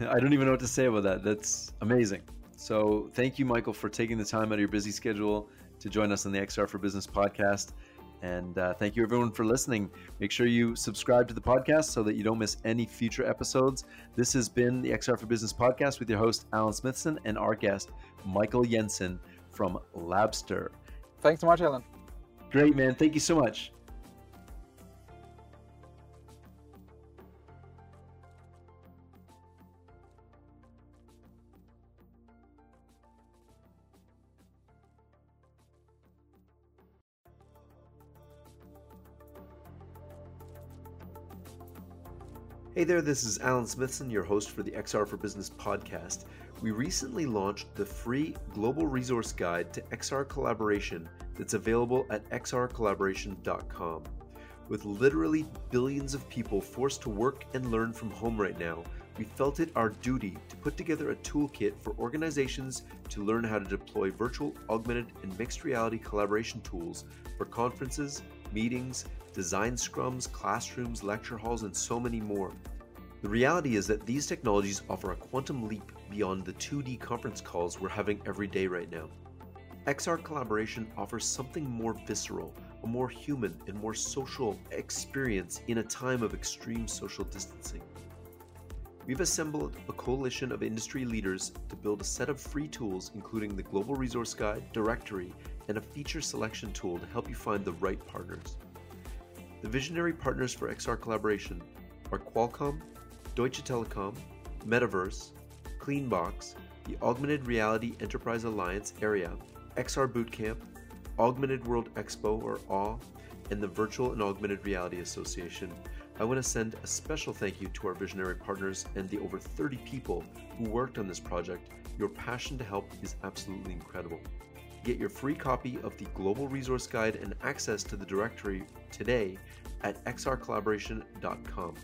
I 0.08 0.20
don't 0.20 0.32
even 0.32 0.46
know 0.46 0.52
what 0.52 0.60
to 0.60 0.68
say 0.68 0.86
about 0.86 1.02
that. 1.02 1.24
That's 1.24 1.72
amazing. 1.80 2.22
So 2.56 3.10
thank 3.14 3.38
you, 3.38 3.44
Michael, 3.44 3.72
for 3.72 3.88
taking 3.88 4.16
the 4.16 4.24
time 4.24 4.46
out 4.46 4.54
of 4.54 4.60
your 4.60 4.68
busy 4.68 4.90
schedule 4.90 5.48
to 5.80 5.88
join 5.88 6.12
us 6.12 6.24
on 6.26 6.32
the 6.32 6.38
XR 6.38 6.68
for 6.68 6.78
Business 6.78 7.06
podcast. 7.06 7.72
And 8.24 8.56
uh, 8.56 8.72
thank 8.72 8.96
you, 8.96 9.02
everyone, 9.02 9.30
for 9.30 9.44
listening. 9.44 9.90
Make 10.18 10.30
sure 10.30 10.46
you 10.46 10.74
subscribe 10.74 11.28
to 11.28 11.34
the 11.34 11.42
podcast 11.42 11.90
so 11.90 12.02
that 12.04 12.14
you 12.14 12.24
don't 12.24 12.38
miss 12.38 12.56
any 12.64 12.86
future 12.86 13.26
episodes. 13.28 13.84
This 14.16 14.32
has 14.32 14.48
been 14.48 14.80
the 14.80 14.92
XR 14.92 15.18
for 15.18 15.26
Business 15.26 15.52
podcast 15.52 16.00
with 16.00 16.08
your 16.08 16.18
host, 16.18 16.46
Alan 16.54 16.72
Smithson, 16.72 17.20
and 17.26 17.36
our 17.36 17.54
guest, 17.54 17.90
Michael 18.24 18.64
Jensen 18.64 19.20
from 19.50 19.78
Labster. 19.94 20.68
Thanks 21.20 21.42
so 21.42 21.46
much, 21.46 21.60
Alan. 21.60 21.84
Great, 22.50 22.74
man. 22.74 22.94
Thank 22.94 23.12
you 23.12 23.20
so 23.20 23.38
much. 23.38 23.72
Hey 42.84 42.88
there, 42.88 43.00
this 43.00 43.24
is 43.24 43.38
Alan 43.38 43.66
Smithson, 43.66 44.10
your 44.10 44.24
host 44.24 44.50
for 44.50 44.62
the 44.62 44.72
XR 44.72 45.08
for 45.08 45.16
Business 45.16 45.48
podcast. 45.48 46.26
We 46.60 46.70
recently 46.70 47.24
launched 47.24 47.74
the 47.74 47.86
free 47.86 48.36
Global 48.52 48.86
Resource 48.86 49.32
Guide 49.32 49.72
to 49.72 49.80
XR 49.80 50.28
Collaboration 50.28 51.08
that's 51.34 51.54
available 51.54 52.04
at 52.10 52.28
xrcollaboration.com. 52.28 54.02
With 54.68 54.84
literally 54.84 55.46
billions 55.70 56.12
of 56.12 56.28
people 56.28 56.60
forced 56.60 57.00
to 57.00 57.08
work 57.08 57.46
and 57.54 57.70
learn 57.70 57.94
from 57.94 58.10
home 58.10 58.38
right 58.38 58.58
now, 58.60 58.84
we 59.16 59.24
felt 59.24 59.60
it 59.60 59.70
our 59.76 59.88
duty 59.88 60.36
to 60.50 60.56
put 60.56 60.76
together 60.76 61.10
a 61.10 61.16
toolkit 61.16 61.72
for 61.80 61.96
organizations 61.98 62.82
to 63.08 63.24
learn 63.24 63.44
how 63.44 63.58
to 63.58 63.64
deploy 63.64 64.10
virtual, 64.10 64.54
augmented, 64.68 65.06
and 65.22 65.38
mixed 65.38 65.64
reality 65.64 65.96
collaboration 65.96 66.60
tools 66.60 67.06
for 67.38 67.46
conferences, 67.46 68.20
meetings, 68.52 69.06
design 69.32 69.72
scrums, 69.72 70.30
classrooms, 70.30 71.02
lecture 71.02 71.38
halls, 71.38 71.62
and 71.62 71.74
so 71.74 71.98
many 71.98 72.20
more. 72.20 72.52
The 73.24 73.30
reality 73.30 73.76
is 73.76 73.86
that 73.86 74.04
these 74.04 74.26
technologies 74.26 74.82
offer 74.90 75.12
a 75.12 75.16
quantum 75.16 75.66
leap 75.66 75.92
beyond 76.10 76.44
the 76.44 76.52
2D 76.52 77.00
conference 77.00 77.40
calls 77.40 77.80
we're 77.80 77.88
having 77.88 78.20
every 78.26 78.46
day 78.46 78.66
right 78.66 78.92
now. 78.92 79.08
XR 79.86 80.22
collaboration 80.22 80.86
offers 80.98 81.24
something 81.24 81.64
more 81.64 81.94
visceral, 82.06 82.52
a 82.82 82.86
more 82.86 83.08
human 83.08 83.56
and 83.66 83.80
more 83.80 83.94
social 83.94 84.58
experience 84.72 85.62
in 85.68 85.78
a 85.78 85.82
time 85.82 86.22
of 86.22 86.34
extreme 86.34 86.86
social 86.86 87.24
distancing. 87.24 87.80
We've 89.06 89.22
assembled 89.22 89.74
a 89.88 89.94
coalition 89.94 90.52
of 90.52 90.62
industry 90.62 91.06
leaders 91.06 91.52
to 91.70 91.76
build 91.76 92.02
a 92.02 92.04
set 92.04 92.28
of 92.28 92.38
free 92.38 92.68
tools, 92.68 93.10
including 93.14 93.56
the 93.56 93.62
Global 93.62 93.96
Resource 93.96 94.34
Guide, 94.34 94.70
directory, 94.74 95.32
and 95.68 95.78
a 95.78 95.80
feature 95.80 96.20
selection 96.20 96.74
tool 96.74 96.98
to 96.98 97.06
help 97.06 97.30
you 97.30 97.34
find 97.34 97.64
the 97.64 97.72
right 97.72 98.06
partners. 98.06 98.58
The 99.62 99.68
visionary 99.70 100.12
partners 100.12 100.52
for 100.52 100.70
XR 100.70 101.00
collaboration 101.00 101.62
are 102.12 102.18
Qualcomm, 102.18 102.82
Deutsche 103.34 103.64
Telekom, 103.64 104.14
Metaverse, 104.66 105.30
Cleanbox, 105.80 106.54
the 106.84 106.96
Augmented 107.02 107.46
Reality 107.46 107.94
Enterprise 108.00 108.44
Alliance 108.44 108.94
area, 109.02 109.32
XR 109.76 110.06
Bootcamp, 110.08 110.56
Augmented 111.18 111.66
World 111.66 111.92
Expo 111.94 112.40
or 112.42 112.60
AW, 112.68 112.98
and 113.50 113.60
the 113.60 113.66
Virtual 113.66 114.12
and 114.12 114.22
Augmented 114.22 114.64
Reality 114.64 115.00
Association. 115.00 115.72
I 116.20 116.24
want 116.24 116.38
to 116.38 116.48
send 116.48 116.76
a 116.82 116.86
special 116.86 117.32
thank 117.32 117.60
you 117.60 117.68
to 117.68 117.88
our 117.88 117.94
visionary 117.94 118.36
partners 118.36 118.86
and 118.94 119.08
the 119.10 119.18
over 119.18 119.38
30 119.38 119.78
people 119.78 120.24
who 120.56 120.70
worked 120.70 120.98
on 120.98 121.08
this 121.08 121.18
project. 121.18 121.70
Your 121.98 122.08
passion 122.08 122.56
to 122.58 122.64
help 122.64 122.88
is 123.02 123.16
absolutely 123.24 123.72
incredible. 123.72 124.20
Get 124.84 124.98
your 124.98 125.08
free 125.08 125.34
copy 125.34 125.78
of 125.82 125.96
the 125.98 126.04
Global 126.14 126.46
Resource 126.46 126.86
Guide 126.86 127.16
and 127.16 127.34
access 127.42 127.82
to 127.84 127.96
the 127.96 128.06
directory 128.06 128.64
today 128.92 129.38
at 129.82 130.02
xrcollaboration.com. 130.04 131.74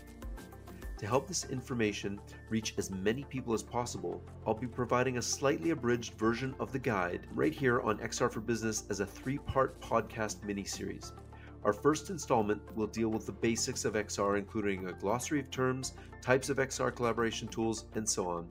To 1.01 1.07
help 1.07 1.27
this 1.27 1.45
information 1.45 2.19
reach 2.51 2.75
as 2.77 2.91
many 2.91 3.23
people 3.23 3.55
as 3.55 3.63
possible, 3.63 4.21
I'll 4.45 4.53
be 4.53 4.67
providing 4.67 5.17
a 5.17 5.21
slightly 5.21 5.71
abridged 5.71 6.13
version 6.13 6.53
of 6.59 6.71
the 6.71 6.77
guide 6.77 7.25
right 7.33 7.51
here 7.51 7.81
on 7.81 7.97
XR 7.97 8.31
for 8.31 8.39
Business 8.39 8.83
as 8.91 8.99
a 8.99 9.05
three 9.07 9.39
part 9.39 9.81
podcast 9.81 10.43
mini 10.43 10.63
series. 10.63 11.13
Our 11.63 11.73
first 11.73 12.11
installment 12.11 12.61
will 12.77 12.85
deal 12.85 13.09
with 13.09 13.25
the 13.25 13.31
basics 13.31 13.83
of 13.83 13.95
XR, 13.95 14.37
including 14.37 14.89
a 14.89 14.93
glossary 14.93 15.39
of 15.39 15.49
terms, 15.49 15.93
types 16.21 16.49
of 16.49 16.57
XR 16.57 16.95
collaboration 16.95 17.47
tools, 17.47 17.85
and 17.95 18.07
so 18.07 18.27
on. 18.27 18.47